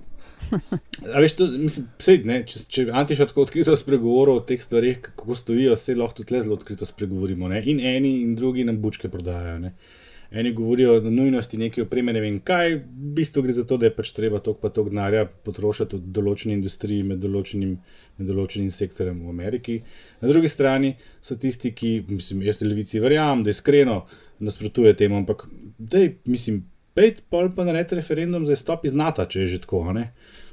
[1.14, 5.00] a veš, to, mislim, sej, ne, če, če Antiš tako odkrito spregovoril o teh stvarih,
[5.04, 7.48] kako stojijo, se lahko tudi zelo odkrito spregovorimo.
[7.52, 7.62] Ne?
[7.70, 9.58] In eni in drugi nam bučke prodajajo.
[9.66, 9.74] Ne?
[10.30, 13.88] Eni govorijo o nujnosti neke opreme, ne vem kaj, v bistvu gre za to, da
[13.88, 17.72] je pač treba toliko pa toliko denarja potrošiti v določeni industriji, med določenim,
[18.18, 19.80] med določenim sektorjem v Ameriki.
[20.22, 24.04] Na drugi strani so tisti, ki, mislim, jaz levici verjamem, da iskreno
[24.38, 25.48] nasprotuje temu, ampak
[25.78, 26.62] dej, mislim,
[27.00, 29.86] pejt pol pa narediti referendum za izstop iz NATO, če je že tako.
[29.92, 30.10] Ne?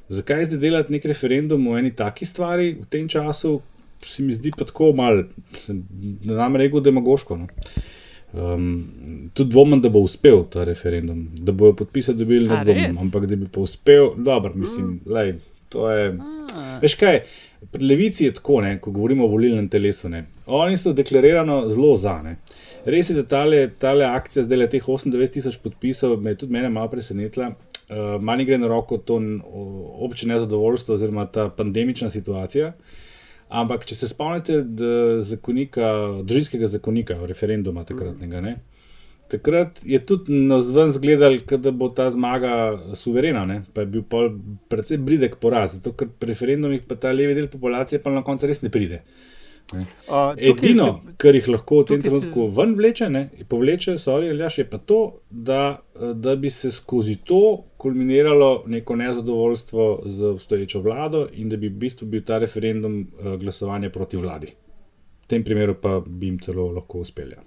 [0.10, 3.58] Zakaj zdaj delati nek referendum o eni taki stvari v tem času,
[4.00, 5.84] se mi zdi pa tako mal, sem-
[6.24, 7.38] da nam rekel demagoško.
[7.38, 7.48] No?
[8.34, 8.86] Um,
[9.34, 12.98] tudi dvomim, da bo uspel ta referendum, da bojo podpise dobili, ne A, dvomim, res?
[13.00, 15.34] ampak da bi pa uspel, dobro, mislim, lej,
[15.70, 16.10] to je.
[16.82, 17.22] Veš kaj,
[17.72, 20.10] pri levici je tako, ne, ko govorimo o volilnem telesu.
[20.10, 22.18] Ne, oni so deklarirano zelo za.
[22.22, 22.36] Ne.
[22.86, 26.54] Res je, da tale, tale akcija, zdaj le teh 28 tisoč podpisov, me je tudi
[26.54, 27.50] mene malo presenetila.
[27.88, 32.74] Uh, Mani gre na roko to n- o- obče nezadovoljstvo, oziroma ta pandemična situacija.
[33.50, 34.58] Ampak, če se spomnite
[35.22, 35.92] zakonika,
[36.24, 38.58] družinskega zakonika, referenduma takratnega, ne,
[39.28, 42.52] takrat je tudi na zven zgledal, da bo ta zmaga
[42.94, 43.62] suverena, ne?
[43.74, 44.30] pa je bil pol
[44.68, 48.62] precej bridek poraz, zato ker referendumih pa ta levi del populacije pa na koncu res
[48.62, 49.02] ne pride.
[49.74, 49.86] Ne.
[50.06, 54.30] Tukaj Edino, se- kar jih lahko v tem se- trenutku ven vleče, ne, povleče, sorry,
[54.30, 55.00] Aljaš, je pa to,
[55.30, 55.80] da,
[56.14, 57.42] da bi se skozi to
[57.78, 63.38] kulminiralo neko nezadovoljstvo z obstoječo vlado in da bi v bistvu bil ta referendum eh,
[63.38, 64.48] glasovanje proti vladi.
[65.24, 67.44] V tem primeru pa bi jim celo lahko uspelo.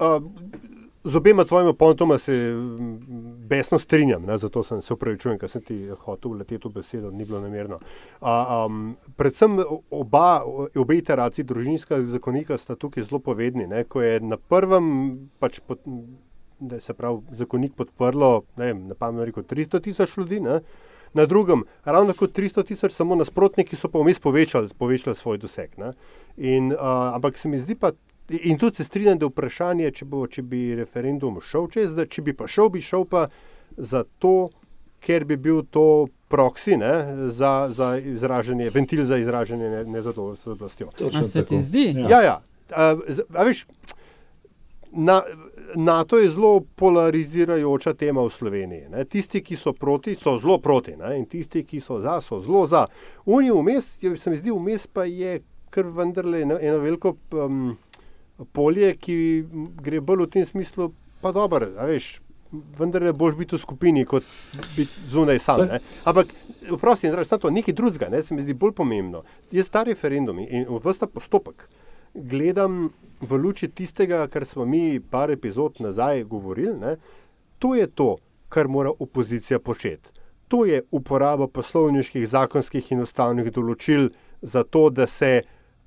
[0.00, 0.22] Uh,
[1.04, 2.54] z obema tvojima pontoma se
[3.48, 7.24] besno strinjam, ne, zato sem se upravičujem, ker sem ti hotel leteti v besedo, ni
[7.24, 7.78] bilo namerno.
[8.20, 8.28] Uh,
[8.66, 9.58] um, predvsem
[9.90, 10.42] oba,
[10.76, 13.66] obe iteraciji družinskega zakonika sta tukaj zelo povedni.
[13.66, 14.86] Ne, ko je na prvem,
[15.42, 15.82] pač pot,
[16.60, 20.40] da se pravi, zakonik podprlo, ne vem, na pamet rekel, 300 tisoč ljudi.
[20.40, 20.62] Ne,
[21.12, 25.74] Na drugem, ravno kot 300 tisoč, samo nasprotniki so pa vmes povečali, povečali svoj doseg.
[25.76, 25.92] ne.
[26.36, 27.90] In, uh, ampak se mi zdi pa,
[28.32, 32.06] in tudi se strinjam, da je vprašanje, če, bo, če bi referendum šel čez, da
[32.06, 33.26] če bi pa šel, bi šel pa
[33.78, 34.50] zato,
[35.00, 35.86] ker bi bil to
[36.28, 36.92] proksi ne,
[37.30, 40.88] za, za izražanje, ventil za izražanje ne- nezadovoljstva z oblastjo.
[41.12, 41.84] A se ti zdi?
[42.06, 42.36] Ja, ja.
[42.70, 43.66] A, z- a veš,
[44.94, 45.22] Na,
[45.74, 48.88] NATO je zelo polarizirajoča tema v Sloveniji.
[48.90, 49.04] Ne.
[49.04, 51.14] Tisti, ki so proti, so zelo proti, ne.
[51.16, 52.86] in tisti, ki so za, so zelo za.
[53.24, 55.40] Unijo vmes, je- se mi zdi, vmes pa je
[55.70, 57.72] kar vendarle eno, eno veliko um,
[58.52, 59.16] polje, ki
[59.82, 62.18] gre bolj v tem smislu, pa dobro, a veš.
[62.76, 64.26] Vendar je boš biti v skupini, kot
[64.76, 65.62] biti zunaj sam.
[65.70, 65.78] Ne?
[66.04, 66.34] Ampak,
[66.80, 68.20] prosti, samo to, nekaj drugega, ne?
[68.22, 69.22] se mi zdi bolj pomembno.
[69.56, 71.64] Jaz ta referendum in vsta postopek
[72.14, 72.90] gledam
[73.20, 76.74] v luči tistega, kar smo mi par epizod nazaj govorili.
[76.78, 76.96] Ne?
[77.58, 78.16] To je to,
[78.48, 80.10] kar mora opozicija početi.
[80.48, 84.10] To je uporaba poslovniških, zakonskih in ustavnih določil
[84.42, 85.42] za to, da se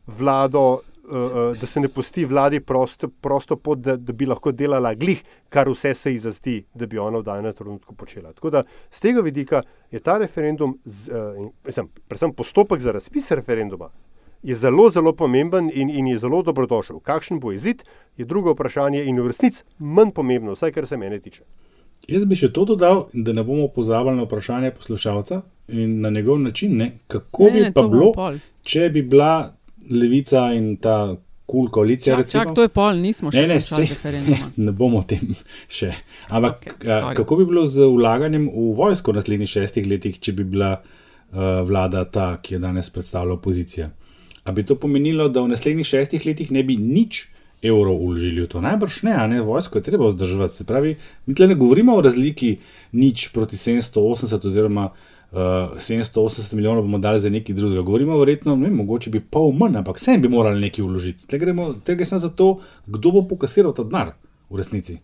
[0.07, 0.81] vlado.
[1.05, 5.19] Uh, da se ne pusti vladi prosto, prosto pot, da, da bi lahko delala glih,
[5.53, 8.31] kar vse se ji zazdi, da bi ona v danem trenutku počela.
[8.33, 12.91] Tako da z tega vidika je ta referendum, z, uh, in, mislim, predvsem postopek za
[12.91, 13.91] razpis referenduma,
[14.43, 16.97] je zelo, zelo pomemben in, in je zelo dobrodošel.
[16.99, 17.83] Kakšen bo izid,
[18.17, 21.43] je drugo vprašanje in v resnici manj pomembno, vsaj kar se mene tiče.
[22.07, 26.39] Jaz bi še to dodal, da ne bomo pozabili na vprašanje poslušalca in na njegov
[26.41, 28.41] način, ne, kako Ne, bi ne, pa bilo, pol.
[28.63, 29.53] če bi bila
[29.89, 32.17] levica in ta kul cool koalicija.
[32.17, 34.49] Čak, čak, to je pol, nismo še ne, ne, referenduma.
[34.65, 35.29] Ne bomo o tem
[35.69, 35.91] še.
[36.33, 37.17] Ampak okay, sorry.
[37.19, 41.61] kako bi bilo z vlaganjem v vojsko v naslednjih šestih letih, če bi bila uh,
[41.67, 43.91] vlada ta, ki jo danes predstavlja opozicija?
[44.45, 47.27] A bi to pomenilo, da v naslednjih šestih letih ne bi nič
[47.65, 48.61] evrov uložili v to?
[48.65, 50.57] Najbrž ne, a ne, vojsko je treba vzdrževati.
[50.57, 50.97] Se pravi,
[51.29, 52.55] mi tle ne govorimo o razliki
[52.97, 57.81] nič proti 780 oziroma uh, 780 milijonov bomo dali za nekaj drugega.
[57.81, 61.27] Govorimo verjetno, ne, vem, mogoče bi pol manj, ampak vsem bi morali nekaj vložiti.
[61.27, 64.15] Tle gremo, tle gre samo za to, kdo bo pokasiral ta denar
[64.49, 64.99] v resnici.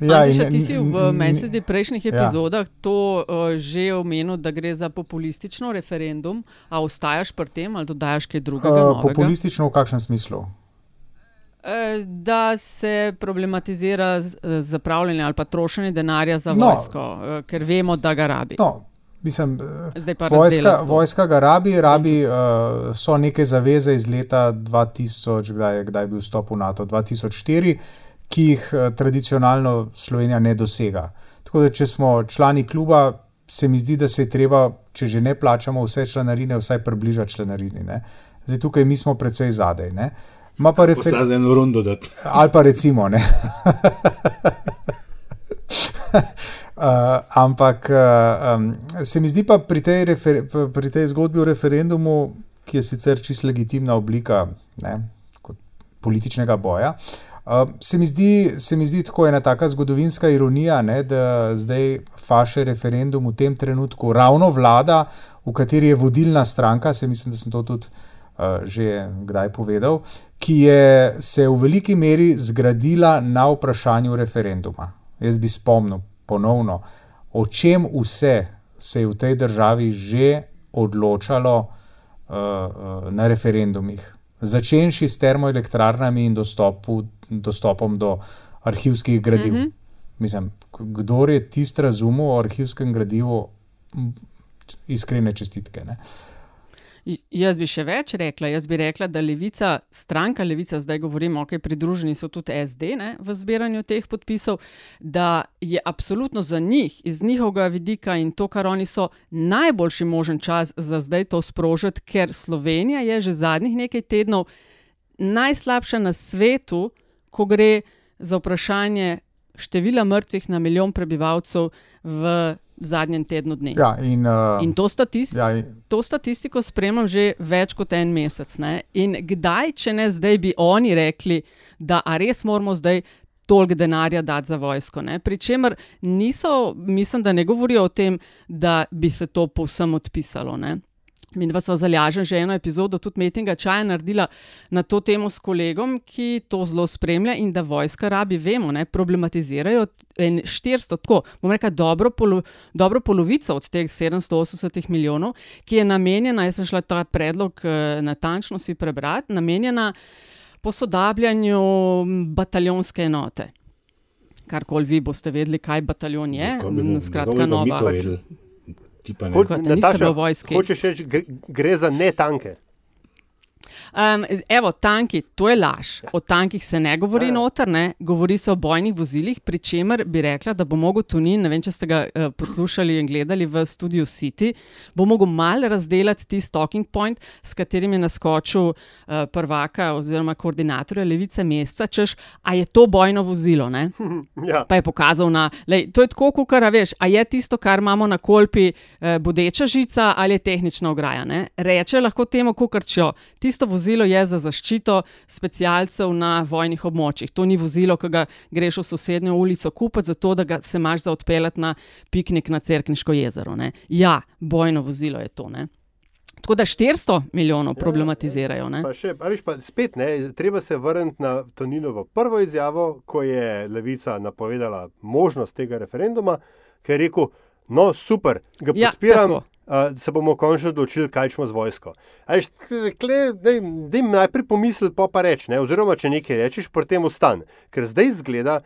[0.00, 2.10] Ja, in- Antiša, ti si v meni se zdi prejšnjih ja.
[2.10, 6.42] epizodah to uh, že omenil, da gre za populistično referendum.
[6.68, 8.90] A ostajaš pri tem ali dodajaš kaj drugega?
[8.90, 10.46] Uh, populistično v kakšnem smislu?
[11.64, 14.22] Eh, Da se problematizira eh,
[14.60, 16.66] zapravljanje ali pa trošenje denarja za No.
[16.66, 18.56] vojsko, eh, ker vemo, da ga rabi.
[18.58, 18.84] No,
[19.22, 19.58] mislim,
[20.30, 22.32] vojska, vojska ga rabi, rabi uh,
[22.96, 27.78] so neke zaveze iz leta 2000, kdaj je, kdaj je bil vstop v NATO, 2004,
[28.28, 31.12] ki jih uh, tradicionalno Slovenija ne dosega.
[31.44, 33.12] Tako da, če smo člani kluba,
[33.48, 37.32] se mi zdi, da se je treba, če že ne plačamo vse članarine, vsaj približati
[37.32, 37.80] članarini.
[37.84, 38.02] Ne?
[38.46, 39.90] Zdaj tukaj mi smo precej zadaj.
[39.92, 40.10] Ne?
[40.62, 41.12] Ma pa refer...
[41.12, 42.10] Vsa za eno rundo dati.
[42.38, 43.22] Ali pa recimo ne.
[46.76, 46.82] Uh,
[47.44, 50.14] ampak uh, um, se mi zdi pa pri tej,
[50.72, 54.46] pri tej zgodbi o referendumu, ki je sicer čisto legitimna oblika
[54.82, 55.00] ne,
[56.00, 61.02] političnega boja, uh, se, mi zdi, se mi zdi tako ena taka zgodovinska ironija, ne,
[61.02, 65.04] da zdaj faše referendum v tem trenutku ravno vlada,
[65.46, 67.86] v kateri je vodilna stranka, se mislim, da sem to tudi
[68.64, 70.00] že kdaj povedal,
[70.38, 74.92] ki je se v veliki meri zgradila na vprašanju referenduma.
[75.20, 76.80] Jaz bi spomnil ponovno,
[77.32, 78.46] o čem vse
[78.78, 80.42] se je v tej državi že
[80.72, 84.00] odločalo uh, uh, na referendumih.
[84.40, 88.18] Začenši s termoelektrarnami in dostopu, dostopom do
[88.62, 89.54] arhivskih gradiv.
[89.54, 89.58] Mm.
[89.58, 89.72] -hmm.
[90.18, 93.48] Mislim, k- kdor je tisti razumel o arhivskem gradivu,
[94.88, 95.84] iskrene čestitke.
[95.84, 95.96] Ne?
[97.04, 98.52] Jaz bi še več rekla.
[98.52, 103.08] Jaz bi rekla, da levica, stranka levica, zdaj govorimo, ok, pridruženi so tudi SD ne,
[103.18, 104.60] v zbiranju teh podpisov,
[105.00, 110.38] da je absolutno za njih, iz njihovega vidika in to, kar oni so, najboljši možen
[110.38, 114.46] čas za zdaj to sprožiti, ker Slovenija je že zadnjih nekaj tednov
[115.18, 116.90] najslabša na svetu,
[117.30, 117.82] ko gre
[118.18, 119.18] za vprašanje
[119.58, 121.70] števila mrtvih na milijon prebivalcev
[122.02, 123.74] v zadnjem tednu dni.
[123.78, 125.64] Ja, in, uh, in to, statist ja, in...
[125.88, 128.56] to statistiko spremljam že več kot en mesec.
[128.58, 128.80] Ne?
[128.94, 131.42] In kdaj, če ne zdaj, bi oni rekli,
[131.78, 133.02] da res moramo zdaj.
[133.52, 135.02] Toliko denarja dati za vojsko.
[135.24, 135.74] Pričemer,
[136.06, 138.16] niso, mislim, da ne govorijo o tem,
[138.48, 140.54] da bi se to povsem odpisalo.
[140.56, 140.76] Ne?
[141.34, 144.26] Mi dva smo zalažen že eno epizodo, tudi Metinga Čaja naredila
[144.70, 148.84] na to temo s kolegom, ki to zelo spremlja in da vojska rabi, vemo, ne,
[148.84, 149.86] problematizirajo
[150.18, 152.42] 400, tako bomo rekli, dobro, polo,
[152.74, 155.32] dobro polovico od teh 780 milijonov,
[155.64, 157.60] ki je namenjena, jaz sem šla ta predlog
[158.02, 159.92] natančno si prebrati, namenjena
[160.60, 161.60] posodabljanju
[162.36, 163.50] bataljonske enote.
[164.46, 166.58] Karkoli vi boste vedeli, kaj bataljon je,
[167.00, 167.80] skratka, nova.
[169.02, 169.34] Tipa ne.
[169.34, 170.54] Kot da niste bili v vojski.
[170.54, 172.56] Hočeš reči, gre, gre za ne tanke.
[173.92, 175.88] Um, evo, tanki, to je laž.
[176.12, 177.32] O tankih se ne govori ja.
[177.32, 177.92] noter, ne?
[177.98, 181.60] govori se o bojnih vozilih, pri čemer bi rekla, da bo mogel Tunin, ne vem,
[181.60, 184.54] če ste ga uh, poslušali in gledali v studiu City,
[184.96, 191.04] bo mogel mal razdeliti ti talking point, s katerim je naskočil uh, prvaka oziroma koordinatorja
[191.04, 193.68] Levice meseca, češ, a je to bojno vozilo.
[194.52, 194.64] ja.
[194.64, 198.08] Pa je pokazal na, lej, to je tako, kot veš, a je tisto, kar imamo
[198.08, 201.28] na kolpi, uh, bodeča žica ali je tehnična ograja.
[201.28, 201.44] Ne?
[201.56, 207.30] Reče lahko temu, kot če tisto vozilo je za zaščito specialcev na vojnih območjih.
[207.30, 211.02] To ni vozilo, ki ga greš v sosednjo ulico kupiti, zato da ga se imaš
[211.02, 211.74] za odpeljati na
[212.10, 213.56] piknik na Cerkniško jezero.
[213.56, 213.72] Ne?
[213.88, 215.48] Ja, bojno vozilo je to.
[215.48, 215.68] Ne?
[216.42, 218.66] Tako da 400 milijonov problematizirajo.
[218.66, 223.02] Ja, pa še, pa viš, pa spet, ne, treba se vrniti na Toninovo prvo izjavo,
[223.06, 226.40] ko je Levica napovedala možnost tega referenduma,
[226.82, 227.30] ker je rekel,
[227.68, 229.36] no super, ga podpiram.
[229.38, 231.92] Ja, Uh, se bomo končno odločili, kaj smo z vojsko.
[233.42, 233.50] Da
[233.96, 237.46] jim najprej pomisli, pa pa reči, oziroma če nekaj rečeš, potem ostane.
[237.70, 238.56] Ker zdaj izgleda,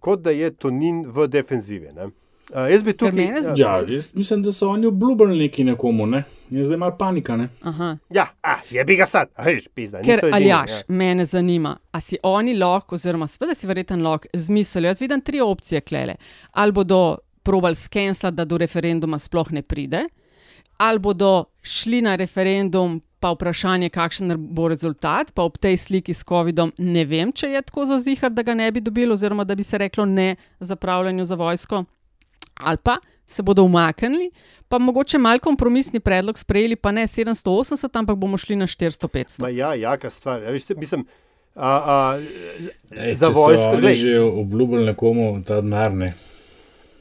[0.00, 1.92] kot da je to nin v defenzivi.
[1.92, 2.08] Ne?
[2.48, 3.28] Uh, jaz bi tukaj.
[3.36, 6.24] Uh, ja, jaz mislim, da so oni obljubili neki nekomu, ne?
[6.50, 7.36] je zdaj malo panika.
[7.36, 7.48] Ne?
[8.10, 10.00] Ja, a, je bi ga sad, veš, pizda.
[10.00, 10.82] Ker aljaš, ja.
[10.88, 14.88] mene zanima, a si oni lahko, oziroma sveda si verjeten lahko, zmislijo.
[14.88, 16.16] Jaz vidim tri opcije klele.
[16.52, 20.06] Ali bodo probali skenslati, da do referenduma sploh ne pride
[20.78, 26.24] ali bodo šli na referendum, pa vprašanje, kakšen bo rezultat, pa ob tej sliki s
[26.28, 29.54] COVID-om, ne vem, če je tako za zihar, da ga ne bi dobili, oziroma da
[29.54, 31.84] bi se reklo ne zapravljanju za vojsko,
[32.60, 34.30] ali pa se bodo umaknili,
[34.68, 39.40] pa mogoče mal kompromisni predlog sprejeli, pa ne 780, ampak bomo šli na 400-500.
[39.42, 40.42] Ma ja, jaka stvar.
[40.42, 41.06] Ja, mislim,
[41.54, 42.18] a, a,
[42.90, 43.80] Ej, za vojsko.
[43.80, 46.12] Če že obljubili nekomu ta denar, ne.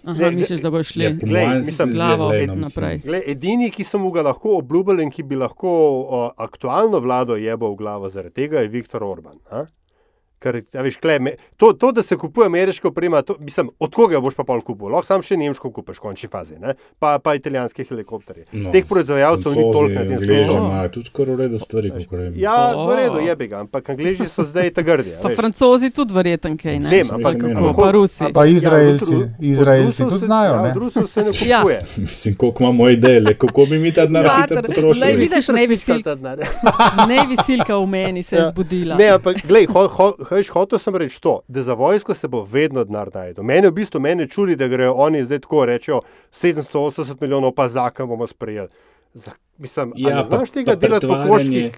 [0.06, 2.60] Aha, misliš, da bo šli Ja, mojem s se glavo no, mislim.
[2.62, 2.98] naprej.
[3.06, 7.36] Gle, edini, ki so mu ga lahko obljubili in ki bi lahko o, aktualno vlado
[7.36, 9.40] jebal v glavo zaradi tega, je Viktor Orban.
[9.50, 9.66] A?
[10.46, 13.90] Ker, a veš, kle, me, to, to, da se kupuje ameriška oprema, to, mislim, od
[13.92, 14.88] koga boš pa pol kupil?
[14.88, 16.76] Lahko sam še nemško kupiš, v končni fazi, ne?
[17.00, 18.46] pa, pa italijanske helikopterje.
[18.54, 20.52] No, Teh proizvajalcev ni toliko na tem svetu.
[20.54, 22.38] imajo tudi skoraj v redu stvari, kako rečem.
[22.38, 25.16] Ja, v redu, jebi ga, ampak Angleži so zdaj ta grdi.
[25.18, 25.36] Pa veš.
[25.36, 26.90] francozi tudi verjeten kaj, ne?
[26.92, 28.30] Vem, ampak kako, pa Rusi.
[28.32, 30.70] Pa Izraelci, od Izraelci tudi znajo, ja, ne?
[30.70, 31.60] Od Rusov se ne Ja.
[31.60, 31.82] kupuje.
[32.06, 35.02] Mislim, koliko imamo idej, le, kako bi mi ta denar hitro Mater, potrošili.
[35.02, 36.38] lej, vidiš, ne bi Spiskal sil- ta denar.
[37.08, 38.48] Ne visilka v meni se je Ja.
[38.48, 38.96] zbudila.
[38.96, 39.68] Ne, ampak glej,
[40.36, 43.44] hoj, hotel sem reči to, da za vojsko se bo vedno denar najdel.
[43.44, 46.02] Mene v bistvu mene čudi, da grejo oni zdaj tako rečejo
[46.34, 48.70] 780 milijonov, pa zakon bomo sprejeli.
[49.14, 51.78] Za, mislim, Ja, ne pa, znaš tega delati po koških.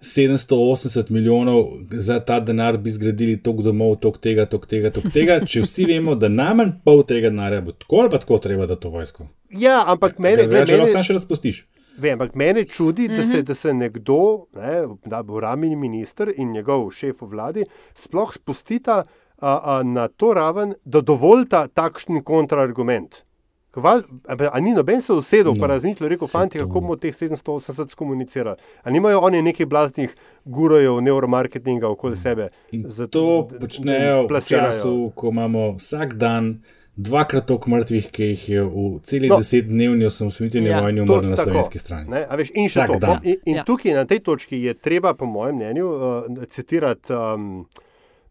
[0.00, 5.38] 780 milijonov za ta denar bi zgradili tok domov, tok tega, tok tega, tok tega.
[5.46, 8.76] Če vsi vemo, da najmanj pol tega denarja bo tako ali pa tako treba, da
[8.76, 9.28] to vojsko.
[9.50, 11.64] Ja, ampak mene, glej, Če lahko sam še razpustiš.
[11.98, 13.30] Vem, ampak mene čudi, da Mhm.
[13.30, 14.18] se, da se nekdo,
[14.54, 14.72] ne,
[15.06, 19.04] da bo ramini minister in njegov šef v vladi, sploh spustita
[19.38, 23.22] a, a, na to raven, da dovolita takšen kontraargument.
[23.70, 27.12] Kval, a, a ni noben se usedel, no, pa razmišljal, rekel, fanti, kako bomo teh
[27.12, 28.56] 780 skomunicirali.
[28.82, 32.48] A nimajo oni nekih blaznih gurojev neuromarketinga okoli sebe?
[32.72, 33.08] Zato
[33.48, 36.62] to počnejo v času, ko imamo vsak dan
[36.96, 39.34] dvakrat toliko mrtvih, ki jih je v celi No.
[39.34, 39.38] no.
[39.38, 42.10] desetdnevni osamosvojitveni Ja, vojni umrlo na tako, slovenski strani.
[42.10, 42.98] Ne, a veš, in še Vsak to.
[42.98, 43.20] dan.
[43.24, 43.64] In, in Ja.
[43.64, 46.00] tukaj na tej točki je treba, po mojem mnenju, uh,
[46.46, 47.66] citirati um,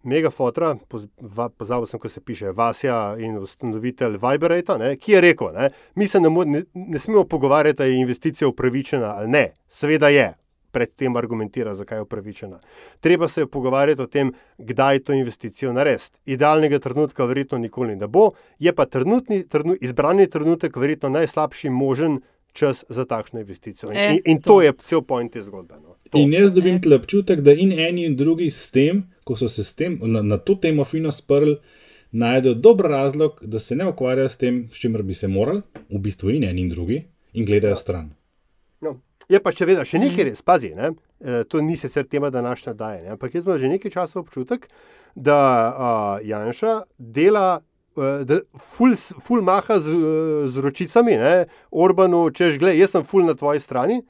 [0.03, 5.21] Megafotra, poz- va- pozabil sem, ko se piše, Vasja in ustanovitelj Viberata, ne, ki je
[5.21, 9.45] rekel, ne, mi se ne, ne, ne smemo pogovarjati, ali je investicija upravičena ali ne.
[9.67, 10.33] Seveda je.
[10.75, 12.59] Predtem argumentira, zakaj je upravičena.
[12.99, 16.19] Treba se je pogovarjati o tem, kdaj to investicijo narediti.
[16.35, 22.19] Idealnega trenutka verjetno nikoli ne bo, je pa trenutni, trenu, izbrani trenutek verjetno najslabši možen
[22.55, 23.91] čas za takšno investicijo.
[23.91, 25.75] In, Eh, in, in to je cel point te zgodbe.
[25.83, 25.95] No.
[26.09, 26.17] To.
[26.17, 29.65] In jaz dobim tle občutek, da in eni in drugi s tem, ko so se
[29.75, 31.57] tem, na, na to temo fino sprli,
[32.11, 35.99] najdejo dober razlog, da se ne ukvarjajo s tem, s čimer bi se morali, v
[35.99, 37.01] bistvu in eni in drugi,
[37.33, 38.13] in gledajo stran.
[38.81, 38.99] No.
[39.29, 40.91] Je pa še vedno, še nekaj res, pazi, ne?
[41.19, 43.15] E, to ni sicer tema današnje daje, ne?
[43.15, 44.67] ampak jaz imam že nekaj časa občutek,
[45.15, 47.61] da uh, Janša dela,
[47.95, 49.95] uh, da ful, ful maha z,
[50.51, 51.35] z ročicami, ne?
[51.71, 54.01] Orbanu, češ, gled, jaz sem ful na tvoji strani,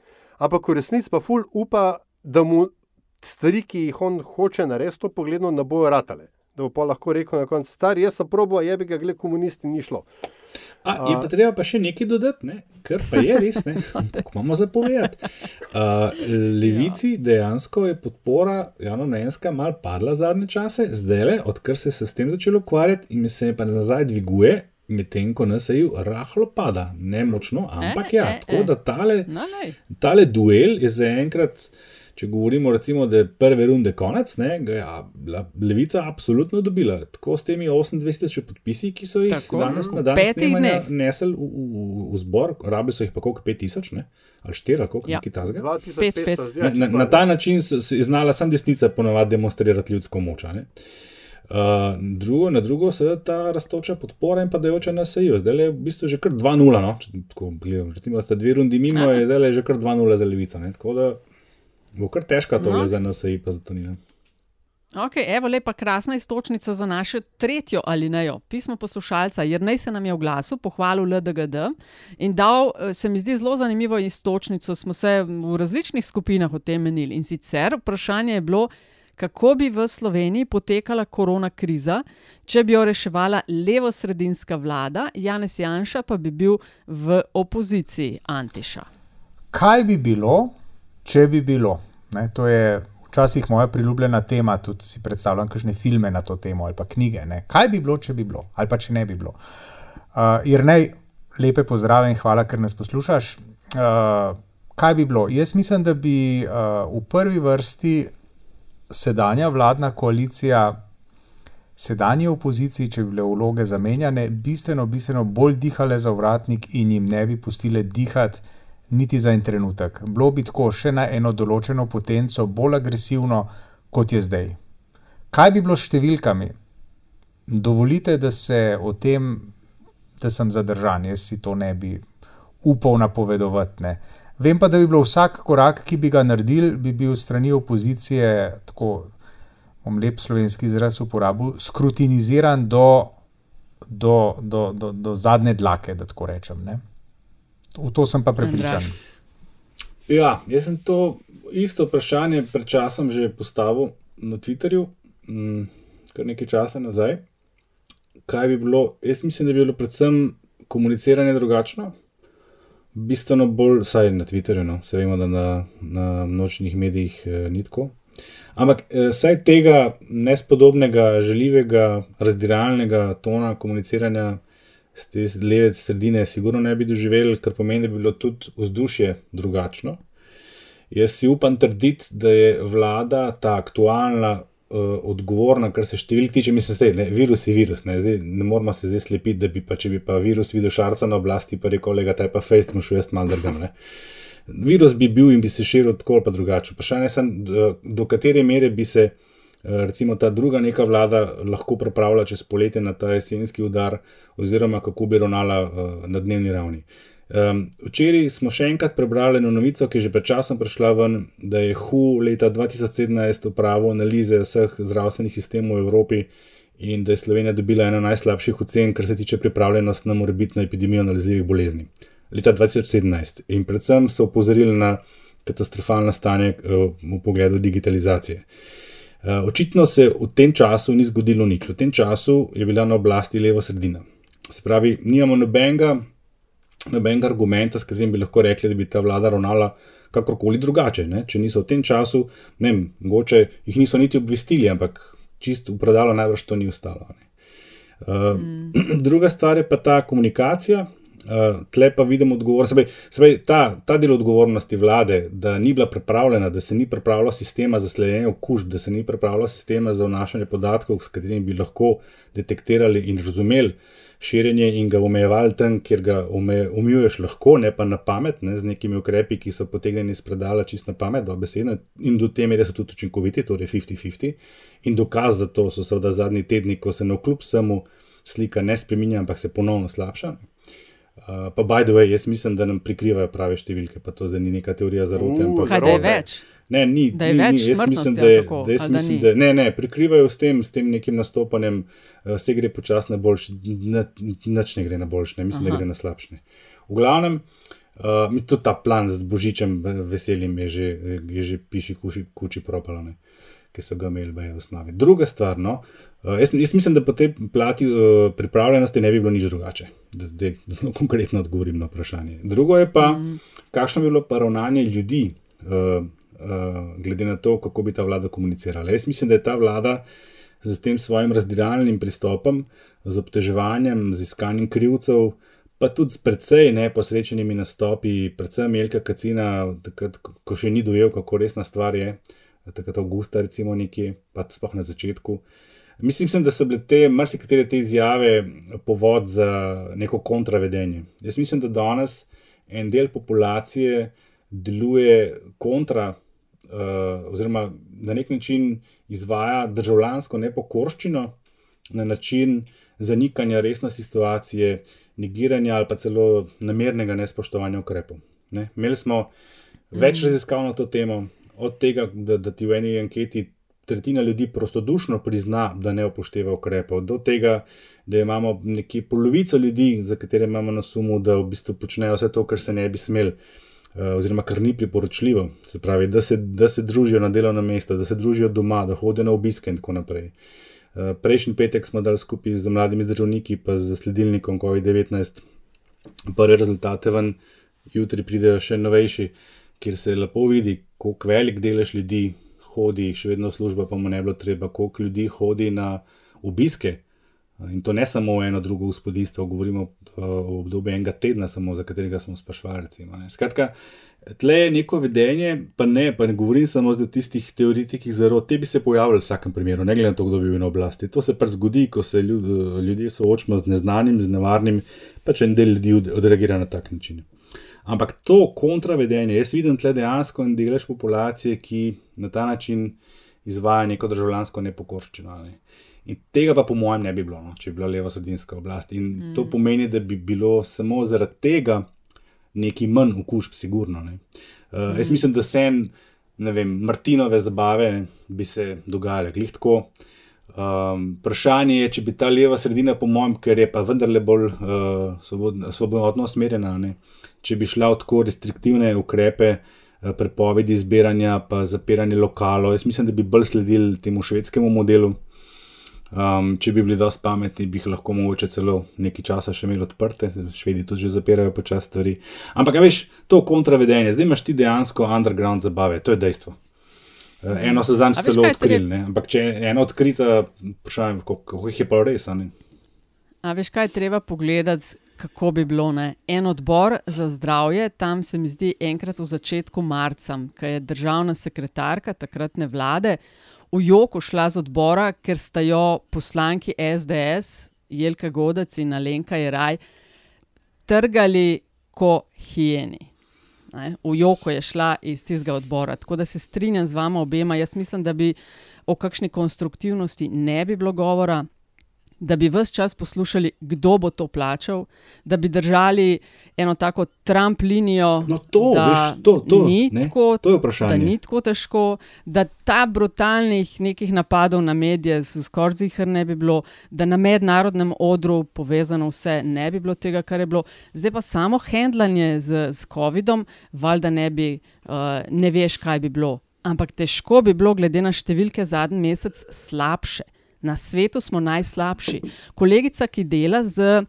[0.42, 2.66] ampak v resnici pa ful upa, da mu
[3.24, 6.28] stvari, ki jih on hoče narediti, to pogledno ne bojo ratale.
[6.56, 9.16] Da bo pa lahko rekel na koncu, star, jaz sem probo, je bi ga, gled,
[9.20, 10.06] komunisti ni šlo.
[10.86, 12.62] A, je pa treba pa še nekaj dodati, ne?
[12.86, 13.58] ker pa je res,
[14.14, 15.18] kako imamo zapovedati.
[15.74, 16.14] Uh,
[16.60, 22.14] levici dejansko je podpora javno-mnenjska mal padla zadnje čase, zdaj le, odkar se je s
[22.14, 24.54] tem začelo ukvarjati in se je pa nazaj dviguje.
[24.88, 29.24] Medtem ko nas je rahlo pada, ne močno, ampak ja, tako da tale,
[29.98, 31.66] tale duel je zaenkrat.
[32.16, 34.84] Če govorimo, recimo, da je prve runde konec, ne, ga je
[35.60, 37.02] Levica absolutno dobila.
[37.12, 40.16] Tako s temi 28 podpisi, ki so jih Tako, danes na dan
[40.88, 44.06] nesli v, v, v zbor, rabili so jih pa koliko 5000, ne?
[44.46, 45.20] ali 4, ali koliko ja.
[45.32, 45.60] tasga.
[46.54, 50.44] Na, na, na ta način je znala sam desnica ponovadi demonstrirati ljudsko moč.
[50.44, 51.60] Uh,
[52.00, 55.38] drugo, na drugo se ta raztoča podpora in padajoča na seju.
[55.38, 56.80] Zdaj je v bistvu že kar 2-0.
[56.80, 56.96] No?
[57.94, 60.58] Recimo, da sta dve rundi mimo, je zdaj je že kar 2-0 za levico.
[60.58, 60.72] Ne?
[60.72, 61.14] Tako da
[61.96, 62.86] Bo kar težko to no.
[62.86, 63.96] za nas, pa za to ni.
[64.96, 68.38] Ok, evo lepa krasna istočnica za našo tretjo alinejo.
[68.38, 71.54] Pismo poslušalca, jer naj se nam je v glasu pohvalil LDGD
[72.18, 76.58] in dal, eh, se mi zdi zelo zanimivo istočnico, smo se v različnih skupinah o
[76.58, 77.14] tem menili.
[77.14, 78.68] In sicer vprašanje je bilo,
[79.16, 82.02] kako bi v Sloveniji potekala korona kriza,
[82.44, 88.84] če bi jo reševala levo-sredinska vlada, Janez Janša pa bi bil v opoziciji Antiša.
[89.50, 90.48] Kaj bi bilo,
[91.02, 91.80] če bi bilo.
[92.14, 96.64] Ne, to je včasih moja priljubljena tema, tudi si predstavljam kakšne filme na to temo
[96.64, 97.24] ali pa knjige.
[97.26, 97.44] Ne.
[97.46, 99.32] Kaj bi bilo, če bi bilo, ali pa če ne bi bilo.
[99.32, 100.90] Uh, Jer naj
[101.38, 103.36] lepe pozdrave in hvala, ker nas poslušaš.
[103.76, 104.36] Uh,
[104.74, 105.26] kaj bi bilo?
[105.30, 107.94] Jaz mislim, da bi uh, v prvi vrsti
[108.90, 110.82] sedanja vladna koalicija.
[111.76, 117.04] Sedanje opoziciji, če bi bile vloge zamenjane, bistveno, bistveno bolj dihale za vratnik in jim
[117.04, 118.40] ne bi pustile dihati
[118.90, 120.02] niti za en trenutek.
[120.06, 123.42] Bilo bi tako še na eno določeno potenco, bolj agresivno,
[123.90, 124.48] kot je zdaj.
[125.30, 126.50] Kaj bi bilo s številkami?
[127.46, 129.34] Dovolite, da se o tem,
[130.20, 131.96] da sem zadržan, jaz si to ne bi
[132.66, 133.82] upal napovedovati.
[133.82, 133.98] Ne.
[134.38, 138.32] Vem pa, da bi bilo vsak korak, ki bi ga naredili, bi bil strani opozicije,
[138.66, 138.90] tako
[139.84, 143.12] bom lep slovenski izraz uporabil, skrutiniziran do,
[143.86, 146.64] do, do, do, do zadnje dlake, da tako rečem.
[146.66, 146.80] Ne.
[147.78, 148.82] V to sem pa prepričan.
[150.08, 151.18] Ja, jaz sem to
[151.52, 154.86] isto vprašanje pred časom že postavil na Twitterju,
[155.28, 155.62] mm,
[156.16, 157.18] kar nekaj časa nazaj.
[158.26, 158.96] Kaj bi bilo?
[159.02, 160.36] Jaz mislim, da bi bilo predvsem
[160.68, 161.92] komuniciranje drugačno,
[162.94, 167.62] bistveno bolj, vsaj na Twitterju, no, vse vemo, da na, na nočnih medijih eh, ni
[167.62, 167.90] tako.
[168.54, 174.38] Ampak eh, saj tega nespodobnega, željivega, razdiralnega tona komuniciranja
[174.96, 179.14] z te leve sredine, sigurno ne bi doživeli, kar pomeni, da bi bilo tudi vzdušje
[179.32, 179.96] drugačno.
[180.90, 184.32] Jaz si upam trditi, da je vlada ta aktualna,
[184.70, 187.84] uh, odgovorna, kar se številk tiče, mislim, da je virus virus.
[187.84, 190.72] Ne, zdaj, ne moramo se zdaj slepiti, da bi pa, če bi pa virus videl
[190.72, 193.60] šarca na oblasti, pa rekel, da je pa fejst, mu šel jaz mal drgam.
[193.66, 193.72] Ne.
[194.46, 196.76] Virus bi bil in bi se širil tako ali drugače.
[196.76, 199.10] Vprašanje je, do, do katere mere bi se.
[199.66, 203.96] Eh, recimo ta druga neka vlada lahko pripravlja čez poletje na ta jesenski udar,
[204.36, 205.70] oziroma kako bi ravnala uh,
[206.06, 206.82] na dnevni ravni.
[207.28, 211.16] Um, včeraj smo še enkrat prebrali eno novico, ki je že pred časom prišla ven,
[211.38, 216.22] da je HU leta 2017 upravil analize vseh zdravstvenih sistemov v Evropi
[216.78, 221.02] in da je Slovenija dobila eno najslabših ocen, kar se tiče pripravljenosti na morebitno epidemijo
[221.02, 221.88] nalezljivih bolezni.
[222.30, 224.96] Leta 2017 in predvsem so opozorili na
[225.44, 228.44] katastrofalno stanje uh, v pogledu digitalizacije.
[228.44, 228.75] Uh, Eh,
[229.26, 233.38] očitno se v tem času ni zgodilo nič, v tem času je bila na oblasti
[233.38, 234.00] levo sredina.
[234.50, 235.96] Se pravi, nimamo nobenega,
[236.92, 239.72] nobenega argumenta, s katerim bi lahko rekli, da bi ta vlada ravnala
[240.14, 241.06] kakorkoli drugače.
[241.10, 241.24] Ne?
[241.26, 242.22] Če niso v tem času,
[242.62, 245.00] ne vem, mogoče jih niso niti obvestili, ampak
[245.42, 247.08] čist v predalu najbrž to ni ostalo.
[248.06, 249.02] Uh, mm.
[249.06, 250.86] Druga stvar je pa ta komunikacija.
[251.24, 252.74] Uh, tle pa vidim odgovornost.
[253.46, 257.88] Ta, ta del odgovornosti vlade, da ni bila pripravljena, da se ni pripravila sistema za
[257.88, 261.96] sledenje okužb, da se ni pripravila sistema za vnašanje podatkov, s katerimi bi lahko
[262.34, 263.74] detektirali in razumeli
[264.18, 266.16] širjenje in ga omejevali tam, kjer ga
[266.72, 270.64] omejuješ lahko, ne pa na pamet, ne, z nekimi ukrepi, ki so potegnjeni iz predala
[270.64, 274.32] čisto na pamet, do besedne in do te mere so tudi učinkoviti, torej 50-50.
[274.84, 277.82] In dokaz za to so seveda zadnji tedni, ko se na kljub samo
[278.24, 280.36] slika ne spremenja, ampak se ponovno slabša.
[281.16, 284.42] Uh, pa, by the way, jaz mislim, da nam prikrivajo prave številke, pa to zdaj
[284.44, 285.46] ni neka teorija zarote.
[285.48, 286.34] Uh, kaj da je več?
[286.68, 287.70] Ne, ni, da je ni, več ni.
[287.70, 290.90] Jaz mislim, da, je, da, jaz mislim da, ne, ne, prikrivajo s tem, s tem
[290.92, 293.56] nekim nastopanjem, uh, vse gre počasi na boljši,
[294.44, 295.72] nič ne gre na boljši, ne, mislim, Aha.
[295.72, 296.38] da gre na slabši.
[296.90, 299.78] V glavnem, uh, mi tudi ta plan z božičem
[300.12, 300.90] veseljem je že,
[301.38, 303.16] je že piši kuči, kuči propalo,
[303.72, 304.92] ki so ga imeli v osnovi.
[304.92, 305.80] Druga stvar, no,
[306.26, 309.42] uh, Uh, jaz, jaz mislim, da po tej plati uh, pripravljenosti ne bi bilo nič
[309.42, 309.86] drugače.
[310.12, 312.40] Da zdaj zelo konkretno odgovorim na vprašanje.
[312.42, 313.38] Drugo je pa, mm.
[313.70, 318.28] kakšno bi bilo pa ravnanje ljudi, uh, uh, glede na to, kako bi ta vlada
[318.28, 318.90] komunicirala.
[318.90, 320.04] Jaz mislim, da je ta vlada
[320.62, 322.64] z tem svojim razdiralnim pristopom,
[323.04, 325.30] z obteževanjem, z iskanjem krivcev,
[325.78, 331.38] pa tudi s precej neposrečenimi nastopi, predvsem Jelka Kacina, takrat, ko še ni dojel, kako
[331.38, 332.16] resna stvar je,
[332.72, 335.38] takrat avgusta, recimo, nekje, pa sploh na začetku.
[335.98, 338.44] Mislim, da so bile te, marsikatere te izjave
[338.84, 339.48] povod za
[339.96, 341.02] neko kontravedenje.
[341.20, 342.26] Jaz mislim, da danes
[342.68, 344.12] en del populacije
[344.50, 346.08] deluje kontra,
[346.64, 347.70] uh, oziroma
[348.00, 351.32] na nek način izvaja državljansko nepokorščino
[351.90, 352.64] na način
[352.98, 354.82] zanikanja resnosti situacije,
[355.16, 358.18] negiranja ali pa celo namernega nespoštovanja ukrepov.
[358.50, 358.68] Ne?
[358.76, 359.30] Imeli smo
[359.90, 360.26] več mm.
[360.26, 361.26] raziskav na to temo,
[361.56, 363.46] od tega, da, da ti v eni anketi
[363.86, 367.64] tretjina ljudi prostodušno prizna, da ne upošteva ukrepov, do tega,
[368.06, 372.32] da imamo nekje polovico ljudi, za katere imamo na sumu, da v bistvu počnejo vse
[372.32, 373.32] to, kar se ne bi smeli,
[373.94, 375.48] eh, oziroma kar ni priporočljivo.
[375.66, 378.94] Se pravi, da se, da se družijo na delovnem mestu, da se družijo doma, da
[378.94, 380.30] hodijo na obiske in tako naprej.
[380.96, 385.42] Eh, prejšnji petek smo dali skupaj z mladimi zdravniki, pa z sledilnikom COVID-19,
[386.36, 387.34] prve rezultate ven,
[387.94, 389.28] jutri pridejo še novejši,
[389.78, 392.32] kjer se lepo vidi, koliko velik delež ljudi
[392.76, 395.96] hodi, še vedno služba, pa mu ne bilo treba, koliko ljudi hodi na
[396.42, 396.98] obiske.
[397.72, 402.18] In to ne samo eno drugo gospodinstvo, govorimo o obdobju enega tedna, samo za katerega
[402.20, 402.90] smo sprašvali.
[403.32, 403.70] Skratka,
[404.36, 408.58] tle je neko vedenje, pa ne, pa ne govorim samo o tistih teoretikih zarot, te
[408.60, 411.08] bi se pojavljali v vsakem primeru, ne glede na to, kdo bi bil na oblasti.
[411.08, 414.82] To se pa zgodi, ko se ljudje soočamo z neznanim, z nevarnim,
[415.24, 417.24] pa če en del ljudi odreagira na tak način.
[417.86, 421.82] Ampak to kontravedenje, jaz vidim tle dejansko en delež populacije, ki
[422.22, 422.88] na ta način
[423.46, 425.36] izvaja neko državljansko nepokorščino.
[425.44, 425.58] Ne.
[426.06, 428.92] In tega pa, po mojem, ne bi bilo, no, če bi bila leva sodinska oblast.
[428.94, 429.34] In mm.
[429.38, 431.80] to pomeni, da bi bilo samo zaradi tega
[432.58, 434.02] neki manj okužb, sigurno.
[434.02, 434.98] Uh, mm.
[434.98, 435.80] Jaz mislim, da se en,
[436.38, 437.90] ne vem, Martinove zabave
[438.28, 439.80] bi se dogajale glih tako.
[440.56, 444.46] Um, vprašanje je, če bi ta leva sredina, po mojem, ker je pa vendarle bolj
[444.46, 446.76] uh, svobodno usmerjena,
[447.46, 452.74] če bi šla v tako restriktivne ukrepe, uh, prepovedi zbiranja, pa zapiranje lokalov.
[452.74, 455.14] Jaz mislim, da bi bolj sledili temu švedskemu modelu.
[456.06, 459.82] Um, če bi bili dosti pametni, bi jih lahko mogoče celo nekaj časa še imeli
[459.82, 462.12] odprte, švedi tudi že zapirajo počasi stvari.
[462.54, 466.54] Ampak, veš, to kontravedenje, zdaj imaš ti dejansko underground zabave, to je dejstvo.
[467.42, 469.02] Uh, eno so zanj celo odkrili, treba...
[469.10, 470.30] ampak če je eno odkrito,
[470.62, 472.28] vprašanje, kako jih je pa res.
[472.30, 475.92] A veš, kaj treba pogledati, kako bi bilo.
[475.92, 476.14] Ne?
[476.28, 481.34] En odbor za zdravje, tam se mi zdi enkrat v začetku marca, ki je državna
[481.34, 483.16] sekretarka takratne vlade
[483.72, 489.78] v Joku šla z odbora, ker sta jo poslanki SDS, Jelka Godec in Alenka Jeraj,
[490.86, 491.60] trgali
[491.90, 493.10] kot hieni.
[493.76, 495.96] V Joku je šla iz tistega odbora.
[495.96, 497.56] Tako da se strinjam z vama obema.
[497.56, 498.34] Jaz mislim, da bi
[498.86, 501.44] o kakšni konstruktivnosti ne bi bilo govora
[502.20, 504.84] da bi vse čas poslušali, kdo bo to plačal,
[505.24, 506.18] da bi držali
[506.56, 508.24] eno tako Trump linijo.
[508.28, 510.98] No, to, da, veš, to, to, ni ne, tako, to je vprašanje.
[510.98, 516.34] Da ni tako težko, da ta brutalnih nekih napadov na medije skoraj zihar ne bi
[516.34, 520.62] bilo, da na mednarodnem odru povezano vse ne bi bilo tega, kar je bilo.
[520.92, 524.94] Zdaj pa samo handlanje z, z COVID-om, valjda ne bi, uh,
[525.30, 526.38] ne veš, kaj bi bilo.
[526.62, 530.24] Ampak težko bi bilo, glede na številke zadnji mesec, slabše.
[530.60, 532.20] Na svetu smo najslabši.
[532.54, 534.04] Kolegica, ki dela z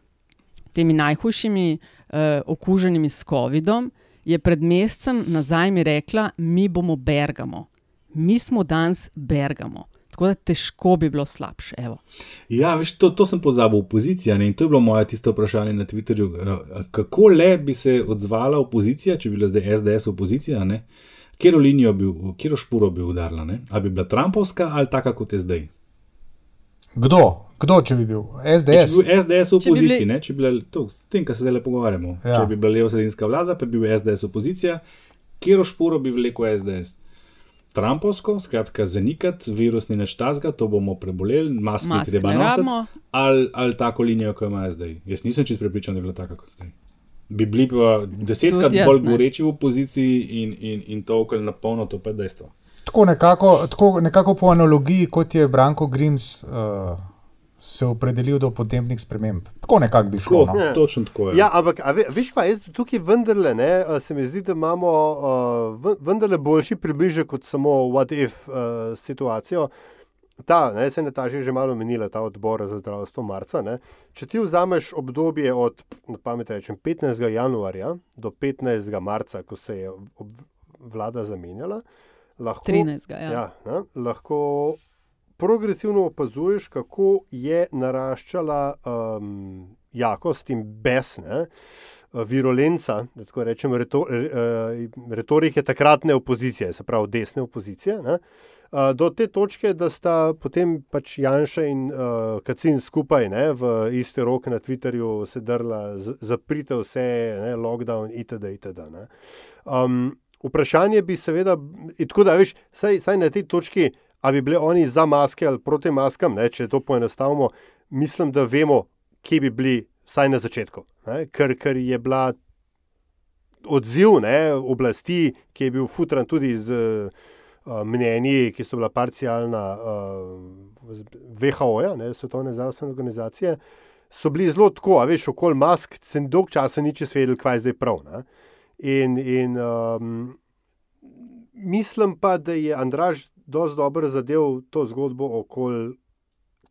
[0.74, 3.92] temi najhujšimi uh, okuženimi s COVID-om,
[4.26, 7.68] je pred mesecem nazaj mi rekla: Mi bomo Bergamo,
[8.14, 9.84] mi smo danes Bergamo.
[10.18, 11.76] Tako da težko bi bilo slabše.
[11.78, 11.98] Evo.
[12.50, 14.38] Ja, veš, to, to sem pozabil, opozicija.
[14.38, 14.48] Ne?
[14.48, 16.32] In to je bilo moje tisto vprašanje na Twitterju.
[16.42, 20.86] Eh, Kako le bi se odzvala opozicija, če bi bila zdaj SDS opozicija, ne?
[21.38, 22.06] kjero linijo bi,
[22.38, 23.60] kjero špuro bi udarila, ne?
[23.72, 25.68] ali bi bila Trumpovska ali taka kot je zdaj.
[26.96, 27.22] Kdo?
[27.60, 28.68] Kdo, če bi bil SDS?
[28.68, 30.20] Če bi bil SDS v Če bi opoziciji, bili- ne?
[30.20, 32.20] če bi bila, to, s tem, kar se zdaj pogovarjamo.
[32.24, 32.36] Ja.
[32.36, 34.80] Če bi bila levo-sredinska vlada, pa bi bil SDS opozicija,
[35.40, 36.94] kjero špuro bi vlekel SDS.
[37.74, 42.94] Trumpovsko, skratka, zanikati, virus ni več tazga, to bomo preboleli, maske, Mask maske treba nositi.
[43.12, 45.02] Ali, ali tako linijo, kot ima zdaj.
[45.06, 46.72] Jaz nisem čest prepričan, da je bila taka kot zdaj.
[47.30, 51.86] Bi bili pa desetkrat bolj goreči v opoziciji in, in, in to okoli na polno,
[51.86, 52.50] to pa je dejstvo.
[52.88, 56.50] Tako nekako, tako nekako po analogiji, kot je Branko Grims uh,
[57.60, 59.44] se opredelil do podnebnih sprememb.
[59.62, 60.46] Tako nekako bi šlo.
[60.46, 60.64] Tako, No?
[60.64, 60.74] Ja.
[60.74, 61.38] Točno tako je.
[61.38, 63.70] Ja, ampak a ve, veš pa, jaz tukaj vendarle ne,
[64.00, 65.28] se mi zdi, da imamo uh,
[65.84, 68.56] ven- vendarle boljši približek kot samo what if uh,
[68.98, 69.68] situacijo.
[70.46, 73.62] Ta, ne, se je Nataša že malo menila, ta odbor za zdravstvo marca.
[73.62, 73.80] Ne.
[74.14, 77.20] Če ti vzameš obdobje od, na pamet rečem, 15.
[77.28, 79.00] januarja do 15.
[79.00, 80.28] marca, ko se je ob,
[80.80, 81.82] vlada zamenjala,
[82.40, 83.32] lahko, 13., ja.
[83.32, 84.76] Ja, ne, lahko
[85.38, 91.46] progresivno opazuješ, kako je naraščala um, jakost in bes, ne,
[92.14, 98.02] virulenca, da tako rečem, reto, eh, retorike takratne opozicije, se pravi desne opozicije.
[98.02, 98.18] Ne,
[98.72, 103.70] Uh, do te točke, da sta potem pač Janša in uh, Kacin skupaj ne, v
[103.96, 107.06] iste roke na Twitterju se drla, zaprite vse,
[107.46, 108.52] ne, lockdown itd.
[108.58, 108.90] itd.
[108.92, 109.06] ne.
[109.64, 111.58] Um, vprašanje bi seveda,
[111.98, 115.60] tako da veš, saj, saj na tej točki, ali bi bili oni za maske ali
[115.60, 117.50] proti maskam, ne, če to poenostavimo,
[117.90, 118.84] mislim, da vemo,
[119.22, 120.86] kje bi bili, saj na začetku.
[121.08, 122.34] Ne, ker, ker je bila
[123.68, 129.64] odziv ne, oblasti, ki je bil futran tudi z uh, mnenji, ki so bila parcialna
[129.76, 130.96] uh,
[131.42, 133.58] WHO-ja, ne, Svetovne zdravstvene organizacije,
[134.10, 137.58] so bili zelo tako, a veš, okoli mask, se dolg časa ni čez vedel, kaj
[137.58, 138.04] je zdaj prav.
[138.08, 138.24] Ne.
[138.78, 140.38] In, in um,
[141.54, 145.98] mislim pa, da je Andraž dosti dobro zadev to zgodbo okoli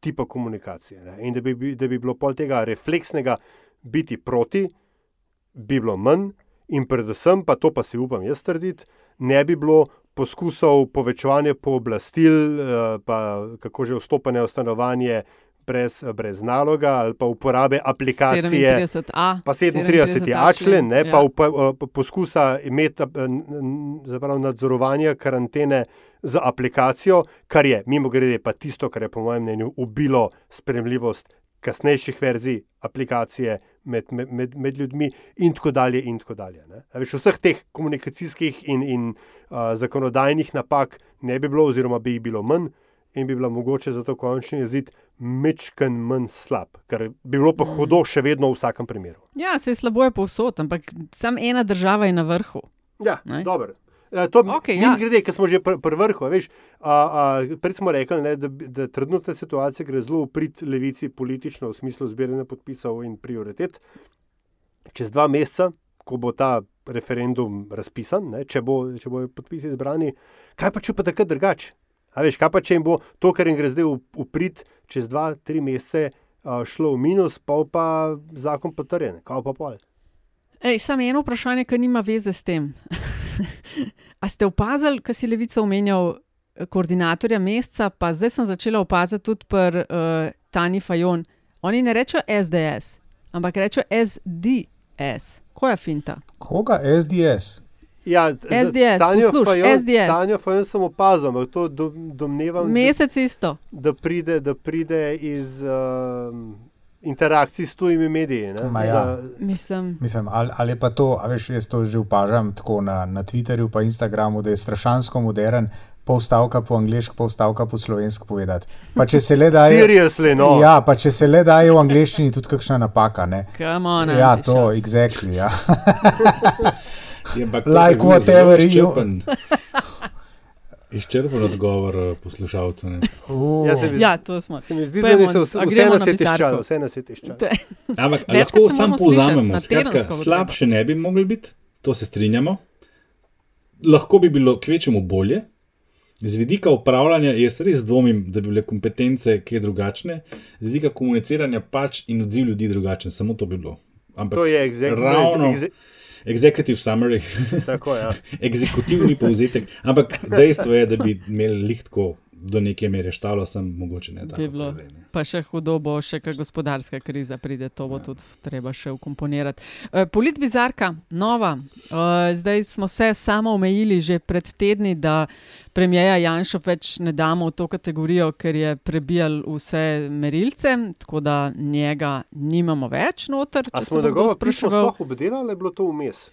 [0.00, 1.04] tipa komunikacije.
[1.04, 1.16] Ne?
[1.20, 3.36] In da bi, da bi bilo pol tega refleksnega
[3.82, 4.68] biti proti,
[5.52, 6.30] bi bilo manj,
[6.68, 8.84] in predvsem, pa to pa si upam jaz trditi,
[9.18, 13.18] ne bi bilo poskusov povečevanja pooblastil, eh, pa
[13.60, 15.22] kako že vstopanja v stanovanje.
[15.66, 21.12] Brez, brez naloga ali pa uporabe aplikacije, 37a, pa 37a člen, ne, ja.
[21.12, 25.84] pa upa, uh, poskusa imeti uh, n- n- zapravo nadzorovanja karantene
[26.22, 31.34] z aplikacijo, kar je, mimo grede, pa tisto, kar je po mojem mnenju ubilo spremljivost
[31.60, 36.02] kasnejših verzij aplikacije med, med, med, med ljudmi, in tako dalje.
[36.02, 36.64] In tako dalje
[36.94, 39.08] veš, vseh teh komunikacijskih in, in
[39.50, 42.68] uh, zakonodajnih napak ne bi bilo, oziroma bi jih bilo manj,
[43.14, 48.02] in bi bila mogoče zato končni jezid mečken manj slab, ker bi bilo pa hudo
[48.04, 49.22] še vedno v vsakem primeru.
[49.38, 52.62] Ja, se je slabo je povsod, ampak samo ena država je na vrhu.
[53.04, 53.42] Ja, Ne?
[53.44, 53.74] dobro.
[54.12, 54.96] E, To Okej, okay, ja.
[54.98, 56.28] grede, ker smo že pri pr vrhu.
[56.30, 56.48] Veš,
[56.80, 57.22] a, a,
[57.60, 61.76] prej smo rekli, ne, da, da trenutna situacija gre zelo v prid levici politično, v
[61.76, 63.80] smislu zbiranja podpisov in prioritet.
[64.92, 65.72] Čez dva meseca,
[66.06, 70.12] ko bo ta referendum razpisan, ne, če, bo, če bojo podpisi zbrani,
[70.54, 71.74] kaj pa če pa takrat drugače?
[72.16, 74.62] A veš, kaj pa če jim bo to, kar jim gre zdaj v, v prid,
[74.86, 76.10] čez dva, tri mesece
[76.42, 79.78] a, šlo v minus, pol pa zakon potrjen, kaj pa pol.
[80.62, 82.72] Ej, samo eno vprašanje, ki nima veze s tem.
[84.22, 86.16] A ste opazili, kar si levica omenjal,
[86.56, 91.24] eh, koordinatorja meseca, pa zdaj sem začela opaziti tudi pri uh, Tani Fajon.
[91.62, 92.98] Oni ne rečejo SDS,
[93.32, 95.40] ampak rečejo SDS.
[95.52, 96.16] Ko je finta?
[96.38, 96.80] Koga?
[97.02, 97.65] SDS.
[98.06, 100.06] Ja, SDS, Tanjo posluš, Fajon- SDS.
[100.08, 103.56] Tanjo Fajon sem opazil, ampak to do, domnevam, Mesec isto.
[103.70, 106.56] da, da, pride, da pride iz um,
[107.02, 108.42] interakcij s tujimi mediji.
[108.42, 108.54] Ja.
[108.54, 113.06] Da- Mislim, Mislim, ali, ali pa to, a veš, jaz to že opažam tako na,
[113.06, 115.68] na Twitterju in Instagramu, da je strašansko moderen.
[116.04, 118.66] Pol stavka po angliško, pol stavka po slovensko povedati.
[118.94, 119.64] Pa če se le da.
[119.64, 120.60] Seriously, no.
[120.60, 123.26] Ja, pa če se le da je v angliščini tudi kakšna napaka.
[123.26, 123.46] Ne?
[123.58, 124.08] come on.
[124.10, 125.32] Ja, to, exactly.
[125.32, 125.50] Ja.
[127.36, 129.20] Je, to Like whatever you-
[130.92, 132.90] izčrpen- odgovor eh, poslušalcu.
[132.90, 133.00] ne.
[133.28, 133.68] Uh.
[133.68, 134.60] Ja, mi, Ja, to smo.
[134.60, 136.60] se mi zdi, Pojdimo, da se vse, vse nas na je tiščalo.
[136.60, 137.38] Vse nas je tiščalo.
[137.98, 139.60] Ampak lahko samo povzamemo.
[139.60, 141.50] Skratka, slabše ne bi mogli biti,
[141.82, 142.56] to se strinjamo.
[143.84, 145.42] Lahko bi bilo kvečemu bolje.
[146.18, 150.20] Z vidika upravljanja jaz res dvomim, da bi bile kompetence kaj drugačne,
[150.60, 153.76] z vidika komuniciranja pač in odziv ljudi drugačen, samo to bi bilo.
[154.14, 155.68] Ampak To je executive- ravno exe-
[156.26, 157.20] executive summary,
[157.66, 158.12] Tako, ja.
[158.48, 159.68] eksekutivni povzetek.
[159.82, 164.26] Ampak dejstvo je, da bi imeli lihtko do neke mere štalo, sem mogoče ne.
[164.36, 164.70] Bi bilo,
[165.12, 168.04] pa še hudo bo, še kaj gospodarska kriza pride, to bo ja.
[168.10, 169.64] tudi treba še ukomponirati.
[169.90, 171.56] E, Polit bizarka, nova.
[171.56, 175.24] E, zdaj smo se samo omejili že pred tedni, da
[175.72, 181.52] premijeja Janšov več ne damo v to kategorijo, ker je prebijal vse merilce, tako da
[181.56, 183.70] njega nimamo več noter.
[183.72, 186.28] A smo ga kako obdelali, ali je bilo to vmes?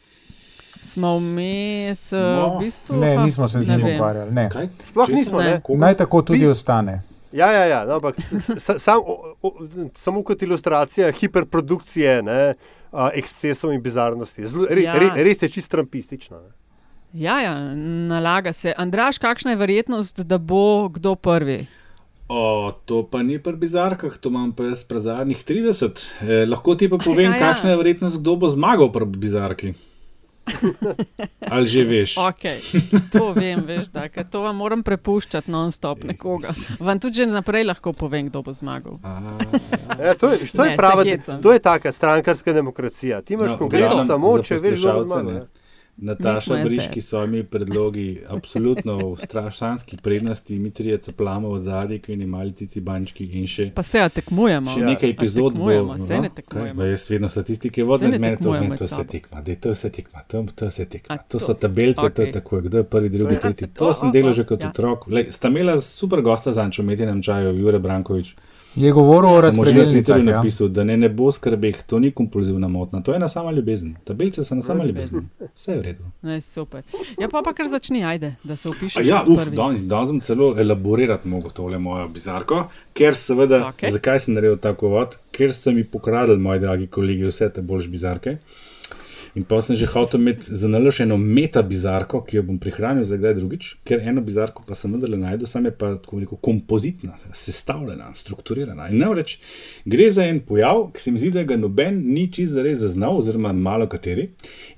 [0.84, 3.00] Smo vmes, v bistvu.
[3.00, 4.50] Ne, nismo se z njim ukvarjali.
[4.90, 5.42] Sploh nismo.
[5.42, 5.62] Ne.
[5.78, 7.02] Naj tako tudi ostane.
[7.34, 8.16] Ja, ja, ja no, ampak
[8.78, 9.52] sam, o, o,
[9.98, 12.42] samo kot ilustracija hiperprodukcije, ne,
[12.92, 14.46] a, ekscesov in bizarnosti.
[14.48, 14.94] Zlo, re, ja.
[15.00, 16.38] re, res je čist trampistična.
[16.38, 16.52] Ne.
[17.14, 17.56] Ja, ja,
[18.10, 18.74] nalaga se.
[18.78, 21.66] Andraš, kakšna je verjetnost, da bo kdo prvi?
[22.30, 26.06] O, to pa ni pri bizarkah, to imam pa jaz pri zadnjih 30.
[26.22, 27.42] Eh, lahko ti pa povem, ja, ja.
[27.50, 29.74] kakšna je verjetnost, kdo bo zmagal pri bizarki.
[31.54, 32.18] Ali že veš?
[32.20, 32.60] Okay,
[33.12, 36.52] to vem, veš, da to vam moram prepuščati non-stop nekoga.
[36.80, 39.00] Vam tudi že naprej lahko povem, kdo bo zmagal.
[40.00, 41.04] Ja, to je, to je, prava,
[41.42, 43.22] to je taka strankarska demokracija.
[43.22, 45.46] Ti imaš no, konkretno samo, če veš, kdo bo zmagal.
[45.98, 52.16] Nataša Briški so mi predlogi, absolutno v strašanski prednosti, mi trije ceplamo od zadaj, ki
[52.16, 53.70] ni malici bančki in še.
[53.76, 54.74] Pa se ja tekmujemo.
[54.74, 55.98] Še nekaj epizod bo.
[55.98, 56.82] Se ne tekmujemo.
[56.82, 60.26] No, jaz vedno statistike vodim, meni to, men to se tekma, dej to se tekma,
[60.28, 61.18] to, to se tekma.
[61.30, 62.16] To so tabelce, okay.
[62.16, 63.68] to je tako, kdo je prvi, drugi, tretji.
[63.68, 64.74] To, to sem delal že kot ja.
[64.74, 65.08] otrok.
[65.14, 68.36] Lej, sta imela super gosta za Ančo Medinem čaju, Jure Brankovič.
[68.76, 70.18] Je govoril o razpredelnicah.
[70.18, 70.24] Ja.
[70.24, 73.96] Napisal, da ne, ne bo skrbeh, to ni kompulzivna motnja, to je ena sama ljubezen.
[74.04, 75.30] Tabelce so ena sama ljubezen.
[75.56, 76.04] Vse je v redu.
[76.22, 76.84] Ne, super.
[77.20, 79.08] Ja, pa, pa kar začni, ajde, da se opišeš.
[79.08, 82.64] Ja, uf, danes sem celo elaborirati mogo tole mojo bizarko,
[82.98, 83.94] ker seveda, okay.
[83.94, 87.94] zakaj sem naredil tako vod, ker so mi pokradili, moji dragi kolegi, vse te boljše
[87.94, 88.38] bizarke.
[89.36, 93.04] In pa sem že hotel imeti za nalož eno meta bizarko, ki jo bom prihranil
[93.04, 96.38] za kdaj drugič, ker eno bizarko pa sem vendarle najdel, sam je pa tako neko
[96.38, 98.92] kompozitna, sestavljena, strukturirana.
[98.94, 99.40] In namreč
[99.90, 103.18] gre za en pojav, ki se mi zdi, da ga noben ni čist zares zaznal,
[103.24, 104.30] oziroma malo kateri,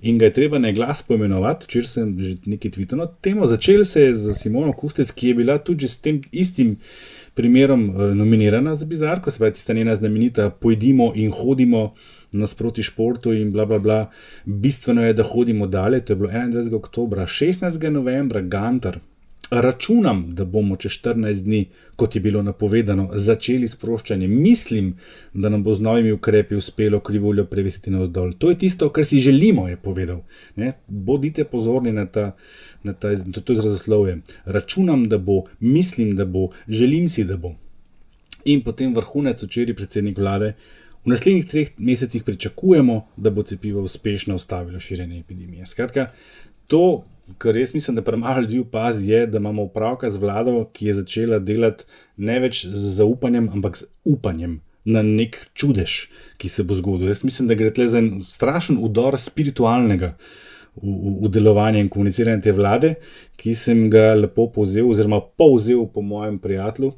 [0.01, 3.51] in ga je treba na glas poimenovati, če sem že nekaj tvitev na temo.
[3.51, 6.78] Začel se je z Simono Kustec, ki je bila tudi s tem istim.
[7.36, 11.89] Primerom nominirana za bizarko, se pravi, tista njena znamenita Pojdimo in hodimo,
[12.36, 14.00] nasproti športu in bla, bla, bla.
[14.46, 16.06] Bistveno je, da hodimo dalje.
[16.06, 16.76] To je bilo 21.
[16.76, 17.90] oktober, 16.
[17.90, 19.00] novembra, Gantar.
[19.52, 21.66] Računam, da bomo čez 14 dni,
[21.96, 24.28] kot je bilo napovedano, začeli sproščanje.
[24.28, 24.96] Mislim,
[25.34, 28.34] da nam bo z novimi ukrepi uspelo krivuljo prevesiti na vzdolj.
[28.38, 30.24] To je tisto, kar si želimo, je povedal.
[30.56, 30.74] Ne?
[30.88, 32.32] Bodite pozorni na ta,
[32.84, 34.18] na ta to, to izrazoslovje.
[34.46, 37.54] Računam, da bo, mislim, da bo, želim si, da bo.
[38.46, 40.54] In potem vrhunec, včeraj predsednik vlade,
[41.06, 45.66] V naslednjih treh mesecih pričakujemo, da bo cepivo uspešno ustavilo širjenje epidemije.
[45.66, 46.08] Skratka,
[46.68, 47.03] to,
[47.38, 50.93] kar res mislim, da premalo ljudi opazi, je, da imamo upravka z vlado, ki je
[50.93, 51.86] začela delati
[52.18, 56.08] ne več z zaupanjem, ampak z upanjem na nek čudež,
[56.41, 57.10] ki se bo zgodil.
[57.14, 60.16] Jaz mislim, da gre tle za en strašen udor spiritualnega.
[60.76, 62.95] V, v, v delovanje in komuniciranje te vlade,
[63.39, 66.91] ki sem ga lepo povzel, oziroma povzel po mojem prijatelju,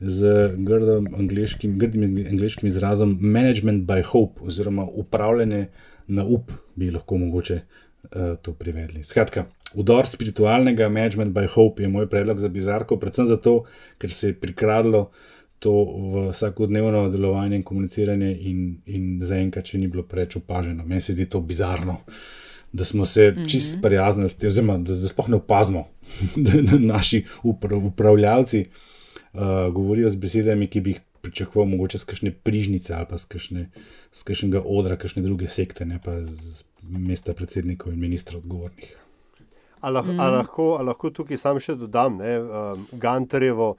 [0.00, 5.66] z grdim angliškim, grdim angliškim izrazom management by hope, oziroma upravljanje
[6.06, 9.04] na up, bi lahko mogoče uh, to privedli.
[9.04, 9.44] Skratka,
[9.74, 13.62] udor spiritualnega management by hope je moj predlog za bizarko, predvsem zato,
[13.98, 15.10] ker se je prikradlo
[15.58, 15.72] to
[16.12, 20.84] v vsakodnevno delovanje in komuniciranje, in, in zaenkrat, če ni bilo preveč opaženo.
[20.86, 21.96] Meni se zdi to bizarno.
[22.72, 23.50] Da smo se mm -hmm.
[23.50, 25.88] čist prijaznili, oziroma da, da sploh ne opazimo,
[26.46, 28.97] da naši upravljalci uh,
[29.32, 34.22] uh, govorijo z besedami, ki bi jih pričakoval, mogoče z kakšne prižnice ali pa z
[34.24, 38.96] kakšnega odra, kakšne druge sekte, ne pa z mesta predsednikov in ministrov odgovornih.
[39.80, 40.18] Ali lah, mm.
[40.18, 43.76] lahko, lahko tukaj sam še dodam, da um, Gantarjevo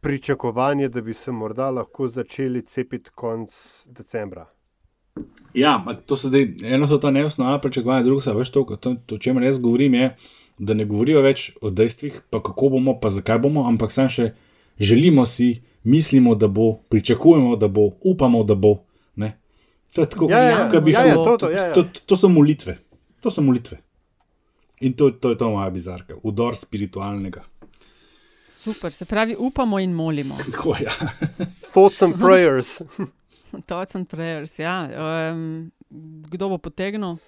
[0.00, 3.52] pričakovanje, da bi se morda lahko začeli cepiti konec
[3.86, 4.46] decembra.
[5.54, 8.66] Ja, to so zdaj, eno so ta neosnovna pričakovanja, drugo se veš to,
[9.12, 10.16] o čemer jaz govorim, je,
[10.58, 14.30] da ne govorijo več o dejstvih, pa kako bomo, pa zakaj bomo, ampak sem še
[14.80, 18.76] želimo si, mislimo, da bo, pričakujemo, da bo, upamo, da bo.
[19.16, 19.38] Ne?
[19.94, 21.08] To je tako, ja, ja, kot bi ja, šlo.
[21.08, 21.74] Ja, to, to, ja, ja.
[21.74, 22.78] to, to, to so molitve.
[23.20, 23.78] To so molitve.
[24.80, 27.42] In to, to je to moja bizarka, udor spiritualnega.
[28.48, 30.36] Super, se pravi, upamo in molimo.
[30.52, 30.84] Tako je.
[30.84, 30.92] Ja.
[31.72, 32.82] Thoughts and prayers.
[33.66, 34.88] Thoughts and prayers, ja.
[35.32, 35.70] Um,
[36.30, 37.18] kdo bo potegnil?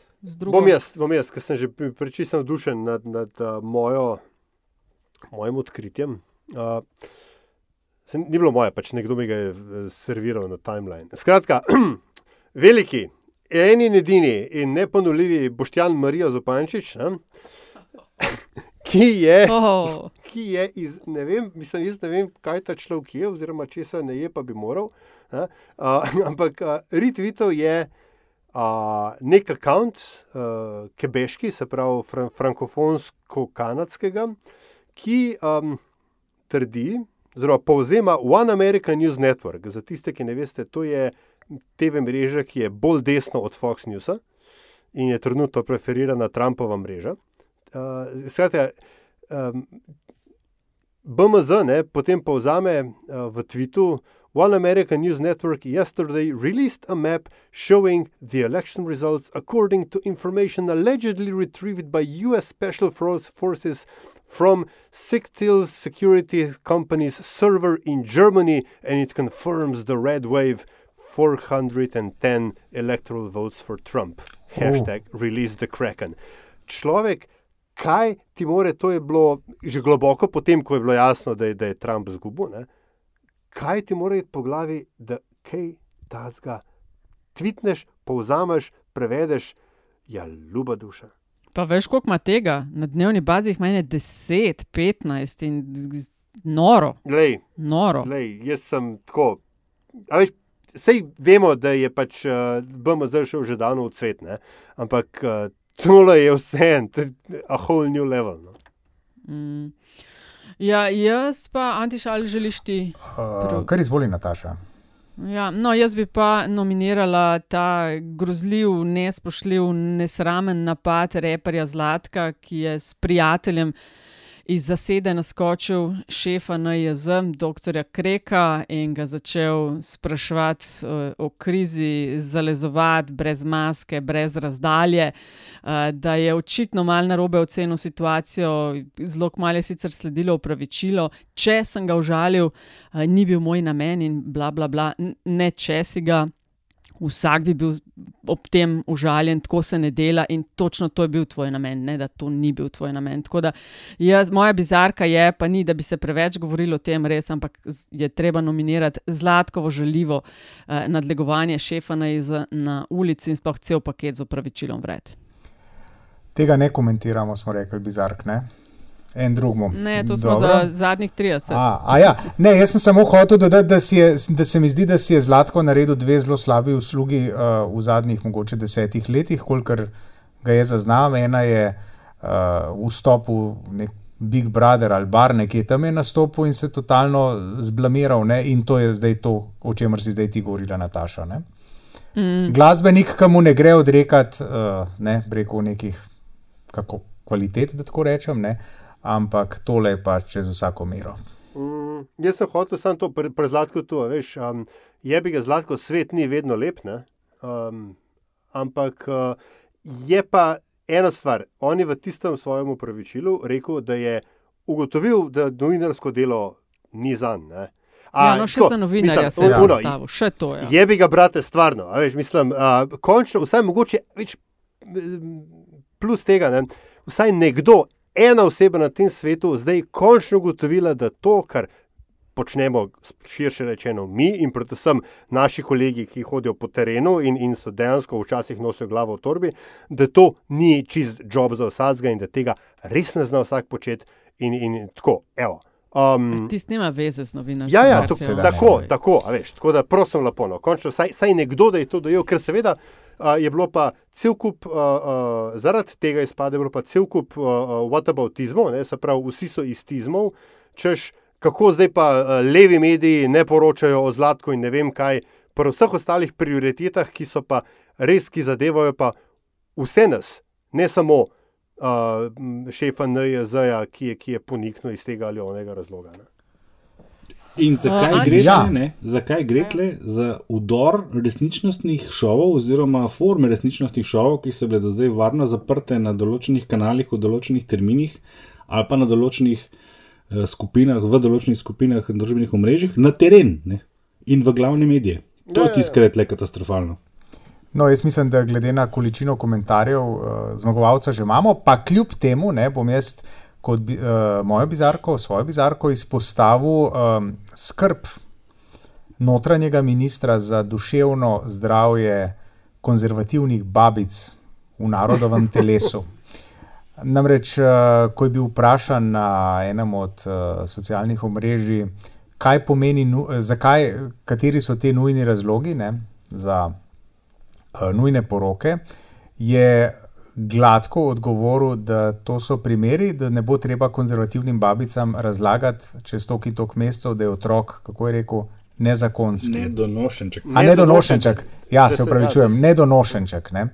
[0.47, 1.67] Bom jaz, bom jaz, ker sem že
[1.99, 4.21] prečisto navdušen nad, nad uh, mojo,
[5.35, 6.21] mojim odkritjem.
[6.55, 6.79] Uh,
[8.15, 11.09] Ni bilo moje, pač nekdo mi ga je eh, serviral na timeline.
[11.17, 11.63] Skratka,
[12.65, 13.07] veliki,
[13.51, 17.15] eni in edini in neponuljivi Boštjan Marijo Zopančič, ne,
[18.89, 20.11] ki je, Oh.
[20.29, 23.85] ki je iz, ne vem, mislim, jaz ne vem, kaj ta človek je, oziroma če
[23.89, 24.93] se ne je, pa bi moral.
[25.33, 25.49] ne,
[25.81, 27.87] Uh, ampak uh, retweetal je
[28.53, 29.95] uh, nek račun,
[30.35, 34.27] uh, kebeški, se pravi fran frankofonsko-kanadskega,
[34.95, 35.79] ki um,
[36.53, 37.01] trdi,
[37.37, 39.69] oziroma povzema One American News Network.
[39.69, 41.11] Za tiste, ki ne veste, to je
[41.77, 44.19] TV mreža, ki je bolj desno od Fox Newsa
[44.93, 47.15] in je trenutno preferirana Trumpova mreža.
[47.73, 48.69] Uh, skratka,
[49.31, 49.67] um,
[51.03, 53.99] BMZ ne, potem povzame uh, v tvitu.
[54.35, 60.71] One American News Network yesterday released a map showing the election results according to information
[60.71, 63.85] allegedly retrieved by US Special Force Forces
[64.33, 70.65] from Sixtil Security Company's server in Germany, and it confirms the red wave
[70.97, 74.23] 410 electoral votes for Trump.
[74.55, 76.15] Hashtag release the Kraken.
[76.67, 77.29] Človek,
[77.77, 81.55] kaj ti more, to je bilo že globoko potem, ko je bilo jasno, da je,
[81.55, 82.49] da je Trump zgubil.
[82.57, 82.65] Ne?
[83.53, 85.75] Kaj ti iti po glavi, da kaj
[86.09, 86.63] tazga
[87.37, 89.55] tvitneš, povzameš, prevedeš,
[90.09, 91.13] ja, ljuba duša.
[91.53, 92.67] Pa veš, koliko ima tega?
[92.73, 95.65] Na dnevni bazi jih meni 10, 15 in
[96.45, 96.95] noro.
[97.05, 98.05] Glej, Noro.
[98.09, 99.37] Lej, jaz sem tako.
[100.11, 100.31] a Veš,
[100.75, 104.39] sej vemo, da je pač uh, BMZ šel že davno v cvet, ne?
[104.77, 106.89] ampak uh, tole je vse en,
[107.49, 108.41] a whole new level.
[108.41, 108.53] No.
[109.29, 109.73] Mm.
[110.59, 112.93] Ja, jaz pa, Antiš, ali želiš ti?
[113.19, 114.57] Uh, kar izvoli, Nataša.
[115.17, 119.67] Ja, no, jaz bi pa nominirala ta grozljiv, nespoštljiv,
[120.01, 123.75] nesramen napad reperja Zlatka, ki je s prijateljem
[124.53, 127.83] iz zasede naskočil šefa NJZ, dr.
[127.93, 135.13] Kreka, in ga začel spraševati uh, o krizi, zalezovati brez maske, brez razdalje,
[135.63, 141.65] uh, da je očitno malo narobe ocenil situacijo, zelo malo je sicer sledilo upravičilo, če
[141.65, 144.93] sem ga užalil, uh, ni bil moj namen in bla bla bla,
[145.25, 146.27] ne če si ga.
[147.03, 147.73] Vsak bi bil
[148.31, 151.97] ob tem užaljen, tako se ne dela, in točno to je bil tvoj namen, ne
[151.99, 153.23] da to ni bil tvoj namen.
[153.43, 153.53] Da
[153.99, 157.59] jaz, moja bizarka je, pa ni, da bi se preveč govorilo o tem, res, ampak
[157.91, 163.81] je treba nominirati zlatkovo žaljivo eh, nadlegovanje šefa na, iz, na ulici in sploh cel
[163.81, 165.17] paket z opravičilom vred.
[166.33, 168.43] Tega ne komentiramo, smo rekli, bizark, ne?
[169.15, 169.69] En drugmu.
[169.69, 170.49] Ne, to smo Dobro.
[170.49, 171.53] za zadnjih 30.
[171.55, 174.87] A, a ja, ne, jaz sem samo hotel dodati, da, je, da se mi zdi,
[174.87, 179.41] da si je Zlatko naredil dve zelo slabi uslugi uh, v zadnjih mogoče desetih letih,
[179.41, 179.87] kolikor
[180.45, 181.17] ga je zaznal.
[181.17, 181.67] Ena je
[182.23, 183.91] uh, vstop v nek
[184.23, 188.43] Big Brother ali bar, nekje tam je nastopil in se totalno zblamiral, ne?
[188.51, 191.25] in to je zdaj to, o čemer si zdaj ti govorila, Nataša.
[191.25, 191.43] Ne?
[192.17, 192.53] Mm.
[192.53, 195.99] Glasbenik, ki mu ne gre odrekati, uh, ne, preko nekih
[196.71, 198.57] kako, kvalitet, da tako rečem, ne?
[199.03, 201.17] Ampak tole je pa čez vsako mero.
[201.55, 204.37] Mm, jaz sem hotel samo to pre, prezlatko to, a veš.
[204.37, 204.67] Um,
[205.03, 207.03] je bi ga zlatko, svet ni vedno lep, ne?
[207.43, 207.97] Um,
[208.53, 209.35] ampak uh,
[209.83, 210.57] je pa
[210.89, 211.45] ena stvar.
[211.61, 214.21] On je v tistem svojem upravičilu rekel, da je
[214.67, 216.57] ugotovil, da novinarsko delo
[216.93, 217.49] ni zanj.
[217.49, 217.71] ne.
[218.13, 220.67] Ja, no, še tako, za novinarja mislim, se je ono, postavil, še to, ja.
[220.71, 221.87] Je bi ga, brate, stvarno.
[221.89, 224.37] a Veš, mislim, uh, končno, vsaj mogoče več
[226.03, 226.67] plus tega, ne,
[227.09, 231.67] vsaj nekdo, ena oseba na tem svetu, zdaj končno ugotovila, da to, kar
[232.35, 232.89] počnemo,
[233.27, 235.01] širše rečeno, mi in predvsem
[235.31, 239.51] naši kolegi, ki hodijo po terenu in, in so dejansko včasih nosijo glavo v torbi,
[239.89, 244.05] da to ni čist job za vsakega in da tega res ne zna vsak početi.
[244.39, 245.61] In, in tako, evo.
[245.95, 247.85] Um, Tisti nima veze z novinarstvom.
[247.85, 251.71] Ja, ja, to, tako, tako, veš, tako da prosim lepo, no, končno, saj, saj nekdo,
[251.71, 252.75] da je to dojel, ker seveda
[253.39, 257.37] je bilo pa cel kup, uh, uh, zaradi tega izpade, je bilo pa cel kup
[257.39, 257.45] uh,
[257.91, 260.33] whataboutizmov, ne, se pravi, vsi so iz tizmov,
[260.75, 261.11] češ,
[261.43, 262.07] kako zdaj pa
[262.43, 265.23] levi mediji ne poročajo o zlatku in ne vem kaj,
[265.55, 267.63] pri vseh ostalih prioritetah, ki so pa
[267.99, 269.13] res, ki zadevajo pa
[269.77, 270.35] vse nas,
[270.73, 272.29] ne samo uh,
[272.71, 276.15] šefa NJZ-ja, ki je, ki je poniknil iz tega ali onega razloga.
[276.17, 276.25] Ne.
[277.57, 278.39] In zakaj A, gre?
[278.41, 278.57] Ja.
[278.73, 278.93] Ne?
[279.05, 284.93] Zakaj gre tle za udor resničnostnih šovov, oziroma forme resničnostnih šovov, ki so bile do
[284.95, 288.17] zdaj varno zaprte na določenih kanalih, v določenih terminih
[288.73, 293.83] ali pa na določenih eh, skupinah, v določenih skupinah in družbenih omrežjih, na teren ne?
[294.25, 295.21] in v glavne medije.
[295.53, 296.97] To je ja, tisto, kar je tle katastrofalno.
[297.73, 300.23] No, jaz mislim, da glede na količino komentarjev, uh,
[300.61, 303.17] zmagovalca že imamo, pa kljub temu ne, bom jaz
[303.63, 308.07] kot bi, uh, mojo bizarko, svojo bizarko izpostavil um, skrb
[309.19, 312.37] notranjega ministra za duševno zdravje
[312.81, 314.35] konzervativnih babic
[314.79, 316.05] v narodovem telesu.
[317.03, 319.27] Namreč, uh, ko je bil vprašan na
[319.65, 321.87] enem od uh, socialnih omrežij,
[322.39, 323.93] kaj pomeni, nu, zakaj,
[324.25, 325.93] kateri so ti nujni razlogi ne,
[326.31, 328.77] za uh, nujne poroke,
[329.39, 330.02] je
[330.35, 336.49] gladko odgovoril, da to so primeri, da ne bo treba konzervativnim babicam razlagati čez toliko
[336.49, 338.43] in toliko mesecev, da je otrok, kako je rekel,
[338.79, 339.51] nezakonski.
[339.51, 340.45] Nedonošenček.
[340.55, 343.53] A nedonošenček, ja, se upravičujem, nedonošenček.
[343.53, 343.69] Ne.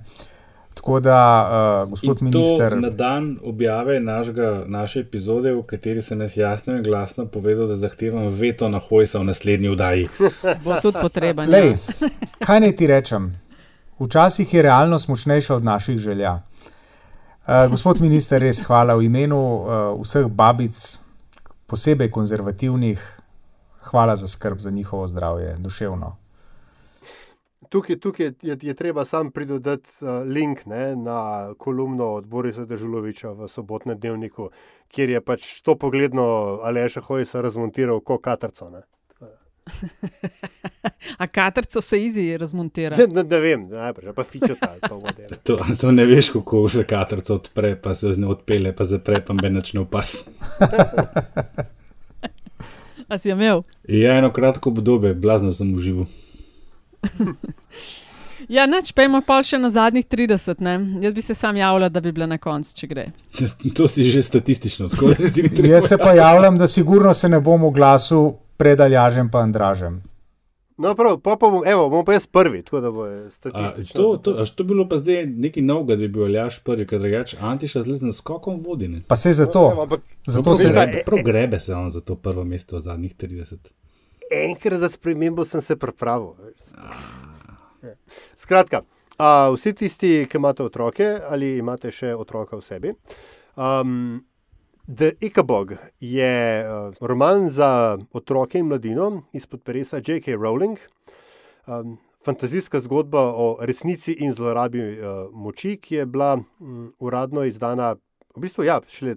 [0.73, 1.49] Tako da,
[1.83, 2.69] uh, gospod In minister.
[2.69, 7.67] To na dan objave našega, naše epizode, v kateri sem jaz jasno in glasno povedal,
[7.67, 10.07] da zahtevam veto na Hojsa v naslednji vdaji.
[10.63, 11.49] Bo tudi potreben.
[11.49, 12.09] Lej, ja.
[12.39, 13.27] kaj naj ti rečem?
[13.99, 16.39] Včasih je realnost močnejša od naših želja.
[17.49, 19.61] Uh, gospod minister, res hvala v imenu uh,
[19.97, 20.77] vseh babic,
[21.65, 23.01] posebej konzervativnih,
[23.89, 26.11] hvala za skrb za njihovo zdravje, duševno.
[27.69, 33.33] Tukaj, tukaj je, je treba sam pridodati uh, link ne, na kolumno od Borisa Dežuloviča
[33.33, 34.51] v sobotnem dnevniku,
[34.93, 38.69] kjer je pač to pogledno Aleša Hojsa razmontiral kot katarco.
[38.69, 38.85] Ne.
[41.17, 42.97] A katerco se izi razmontira?
[42.97, 44.75] Ne, ne, ne vem, najprej pa fičo ta.
[45.43, 49.21] To, to ne veš, kako se katarca odpre, pa se z njo odpele, pa zapre,
[49.25, 50.23] pa me načne upas.
[53.09, 53.61] A si imel?
[53.87, 56.05] Ja, eno kratko obdobje, blazno sem užival.
[58.49, 60.61] Ja, neč pejmo pa še na zadnjih 30.
[60.63, 60.73] Ne?
[61.03, 63.03] Jaz bi se sam javljal, da bi bila na koncu, če gre.
[63.77, 65.75] To si že statistično, tako da ti ni treba.
[65.75, 70.01] Jaz se pa javljam, da sigurno se ne bom oglasil pred Aljažem pa Andražem.
[70.77, 73.95] No, prav, pa, pa bom, evo, bom pa jaz prvi, tako da bo A, statistično.
[73.95, 76.99] to, to, a što bilo pa zdaj nekaj novega, da bi bil Aljaš prvi, ker
[76.99, 78.87] drugače Antiša z letnim skokom vodi.
[78.87, 79.01] Ne?
[79.03, 82.15] Pa se zato, No, ampak- zato prav, se grebe, prav grebe se on za to
[82.17, 83.57] prvo mesto v zadnjih 30.
[84.33, 86.33] Enkrat za spremembo sem se pripravil.
[86.39, 86.55] veš.
[87.83, 87.95] Ja.
[88.35, 88.81] Skratka,
[89.17, 92.93] a, vsi tisti, ki imate otroke ali imate še otroka v sebi.
[93.57, 94.23] Um,
[94.97, 100.35] The Ikabog je uh, roman za otroke in mladino izpod peresa J.K.
[100.35, 100.77] Rowling.
[101.67, 107.95] Um, fantazijska zgodba o resnici in zlorabi uh, moči, ki je bila um, uradno izdana,
[108.35, 109.15] v bistvu, ja, šele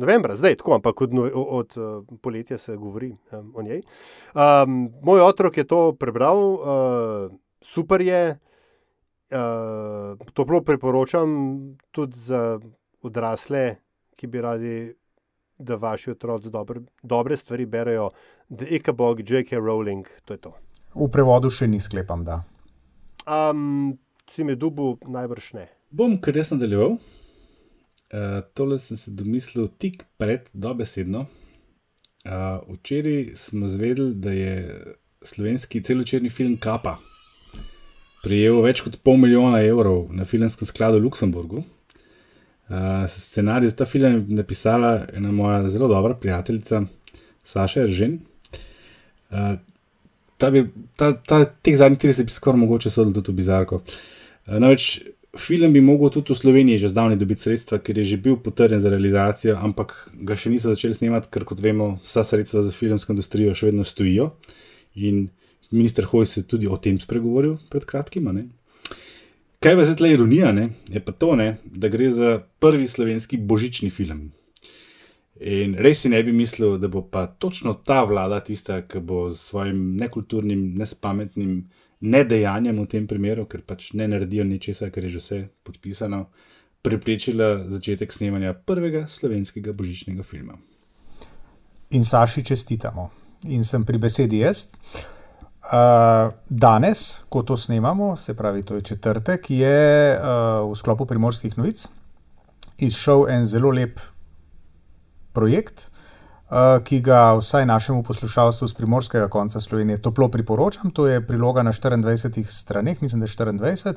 [0.00, 3.82] novembra, zdaj, tako, ampak od, od, od uh, poletja se govori um, o njej.
[4.32, 8.38] Um, moj otrok je to prebral, uh, super je,
[9.36, 11.36] uh, toplo priporočam
[11.90, 12.56] tudi za
[13.02, 13.76] odrasle,
[14.16, 14.94] ki bi radi,
[15.60, 18.10] da vaši otroci dobre, dobre stvari berejo.
[18.48, 19.56] The Ikabog, J.K.
[19.56, 20.54] Rowling, to je to.
[20.94, 22.40] v prevodu še ni sklepam, da.
[23.28, 23.98] Um,
[24.34, 25.68] si me dubu, najbrž ne.
[25.90, 26.96] Bom kar jaz nadaljeval.
[28.10, 31.28] Uh, tole sem se domislil tik pred dobesedno.
[32.26, 34.56] Uh, včeraj smo zvedeli, da je
[35.22, 36.98] slovenski celočerni film Kapa
[38.24, 41.64] prejel več kot pol milijona evrov na filmskem skladu v Luksemburgu.
[42.70, 46.82] Uh, scenarij za ta film je napisala ena moja zelo dobra prijateljica,
[47.44, 48.18] Saša Eržen.
[49.30, 49.58] Uh,
[50.36, 53.82] ta bi, ta, ta, teh zadnjih 30 bi skoraj mogoče sodel tudi v bizarko.
[54.46, 55.00] Uh, namreč
[55.38, 58.80] film bi mogel tudi v Sloveniji že zdavnaj dobiti sredstva, ker je že bil potrjen
[58.80, 63.12] za realizacijo, ampak ga še niso začeli snemati, ker kot vemo, vsa sredstva za filmsko
[63.12, 64.30] industrijo še vedno stojijo.
[64.94, 65.28] In
[65.70, 68.30] minister Hojs je tudi o tem spregovoril pred kratkim.
[68.30, 68.46] ne.
[69.60, 70.68] Kaj pa zdaj tle ironija, ne?
[70.88, 74.30] je pa to, ne, da gre za prvi slovenski božični film.
[75.40, 79.26] In res si ne bi mislil, da bo pa točno ta vlada tista, ki bo
[79.30, 81.68] s svojim nekulturnim, nespametnim
[82.00, 86.24] nedejanjem v tem primeru, ker pač ne naredijo ničesar, ker je že vse podpisano,
[86.80, 90.56] preprečila začetek snemanja prvega slovenskega božičnega filma.
[91.90, 93.10] In Saši čestitamo.
[93.52, 94.70] In sem pri besedi jaz.
[94.72, 95.19] Uh,
[96.48, 101.86] danes, ko to snemamo, se pravi, to je četrtek, je uh, v sklopu primorskih novic
[102.80, 104.00] izšel en zelo lep
[105.36, 105.86] projekt,
[106.50, 110.90] uh, ki ga vsaj našemu poslušalstvu z primorskega konca Slovenije toplo priporočam.
[110.90, 113.94] To je priloga na 24 straneh, mislim, da je 24,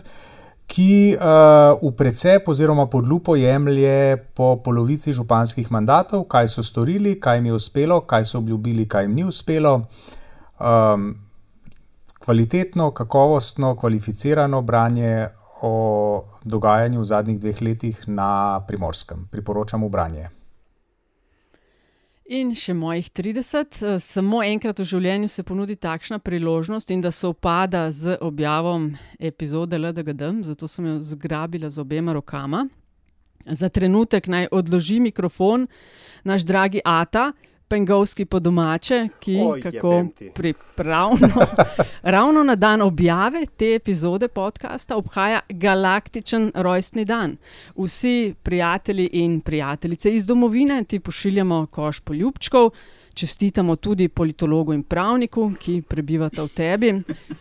[0.67, 7.19] ki uh, v precep oziroma pod lupo jemlje po polovici županskih mandatov, kaj so storili,
[7.19, 9.87] kaj jim je uspelo, kaj so obljubili, kaj jim ni uspelo.
[10.59, 11.15] Um,
[12.23, 15.27] kvalitetno, kakovostno, kvalificirano branje
[15.61, 15.75] o
[16.43, 19.27] dogajanju v zadnjih dveh letih na primorskem.
[19.31, 20.29] Priporočam branje.
[22.25, 27.11] In še mojih 30, eh, samo enkrat v življenju se ponudi takšna priložnost, in da
[27.11, 32.67] se upada z objavom epizode LDGD, zato sem jo zgrabila z obema rokama.
[33.45, 35.67] Za trenutek naj odloži mikrofon
[36.23, 37.33] naš dragi Ata,
[37.73, 41.29] Pengovski po domače, ki Oj, kako pripravno,
[42.15, 47.37] ravno na dan objave te epizode podcasta obhaja galaktičen rojstni dan.
[47.75, 52.69] Vsi prijatelji in prijateljice iz domovine ti pošiljamo koš poljubčkov.
[53.13, 56.93] Čestitamo tudi politologu in pravniku, ki prebivata v tebi,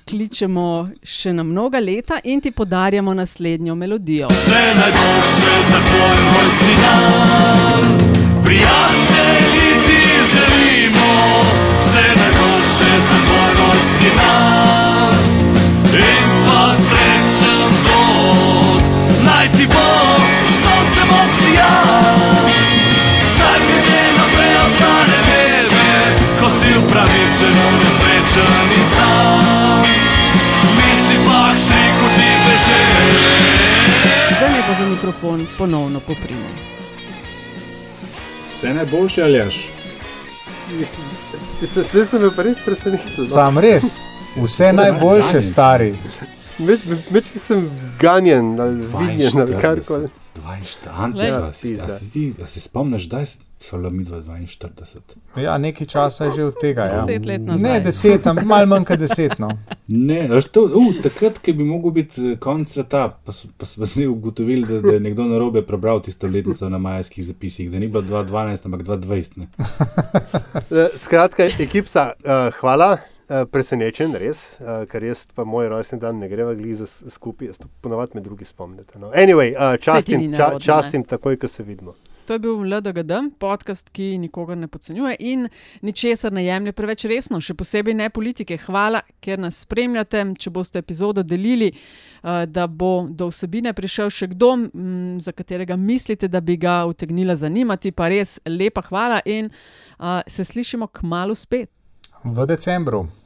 [0.09, 4.29] kličemo še na mnoga leta in ti podarjamo naslednjo melodijo.
[4.33, 9.62] Vse najboljše za tvoj rojstni dan, prijatelji
[10.33, 11.11] želimo.
[11.81, 15.15] Vse najboljše za tvoj rojstni dan
[15.95, 18.83] in pa srečen bod.
[19.27, 19.91] Naj ti bo
[20.63, 22.49] sonce obsijal,
[23.27, 25.91] vsaj nekaj naprej ostane veme,
[26.41, 29.85] ko si upravičen, nesrečen in sam.
[30.77, 32.85] Misli pa štrik v ti beže.
[34.37, 36.53] Zdaj me pa za mikrofon ponovno poprime.
[38.49, 39.39] Vse najboljše, ali
[41.63, 43.13] Vse sem bil res presenečen.
[43.19, 43.25] no.
[43.25, 43.97] Sam res,
[44.37, 45.95] vse najboljše, stari.
[47.11, 47.67] Meč, ki sem
[47.99, 50.09] ganjen ali vidjen ali karkoli.
[50.35, 51.31] 42, Glej.
[51.31, 53.21] a si- a si a se spomniš, da
[53.59, 55.01] so bila mi 42?
[55.37, 56.83] Ja, nekaj časa je že od tega.
[56.85, 56.89] Ja.
[56.99, 57.63] Deset let nazaj.
[57.63, 59.39] Ne, deset, ampak malo manj kot deset.
[59.39, 59.51] No.
[59.89, 63.85] Ne, to, uh, takrat, ki bi mogel biti eh, konec sveta, pa, s- pa smo
[63.85, 67.79] zdaj ugotovili, da, da je nekdo na robe prebral tisto letnico na majskih zapisih, da
[67.79, 69.31] ni bilo 2012, ampak 2020.
[69.37, 69.47] Ne.
[70.73, 72.97] Eh, Skratka, ekipa, uh, hvala.
[73.29, 77.61] Uh, presenečen, res, uh, ker jaz pa moj rojstni dan ne greva gliza skupaj, jaz
[77.63, 78.99] to ponovadi me drugi spomnite.
[78.99, 79.13] No.
[79.15, 81.95] Anyway, uh, častim, ča, častim takoj, ko se vidimo.
[82.27, 85.49] To je bil LDGD, podcast, ki nikogar ne podcenjuje in
[85.83, 88.57] ničesar ne jemlje preveč resno, še posebej ne politike.
[88.63, 90.23] Hvala, ker nas spremljate.
[90.39, 94.53] Če boste epizodo delili, eh, da bo do vsebine prišel še kdo,
[95.19, 100.45] za katerega mislite, da bi ga utegnila zanimati, pa res lepa hvala in eh, se
[100.45, 101.71] slišimo k malu spet.
[102.25, 103.22] V decembru.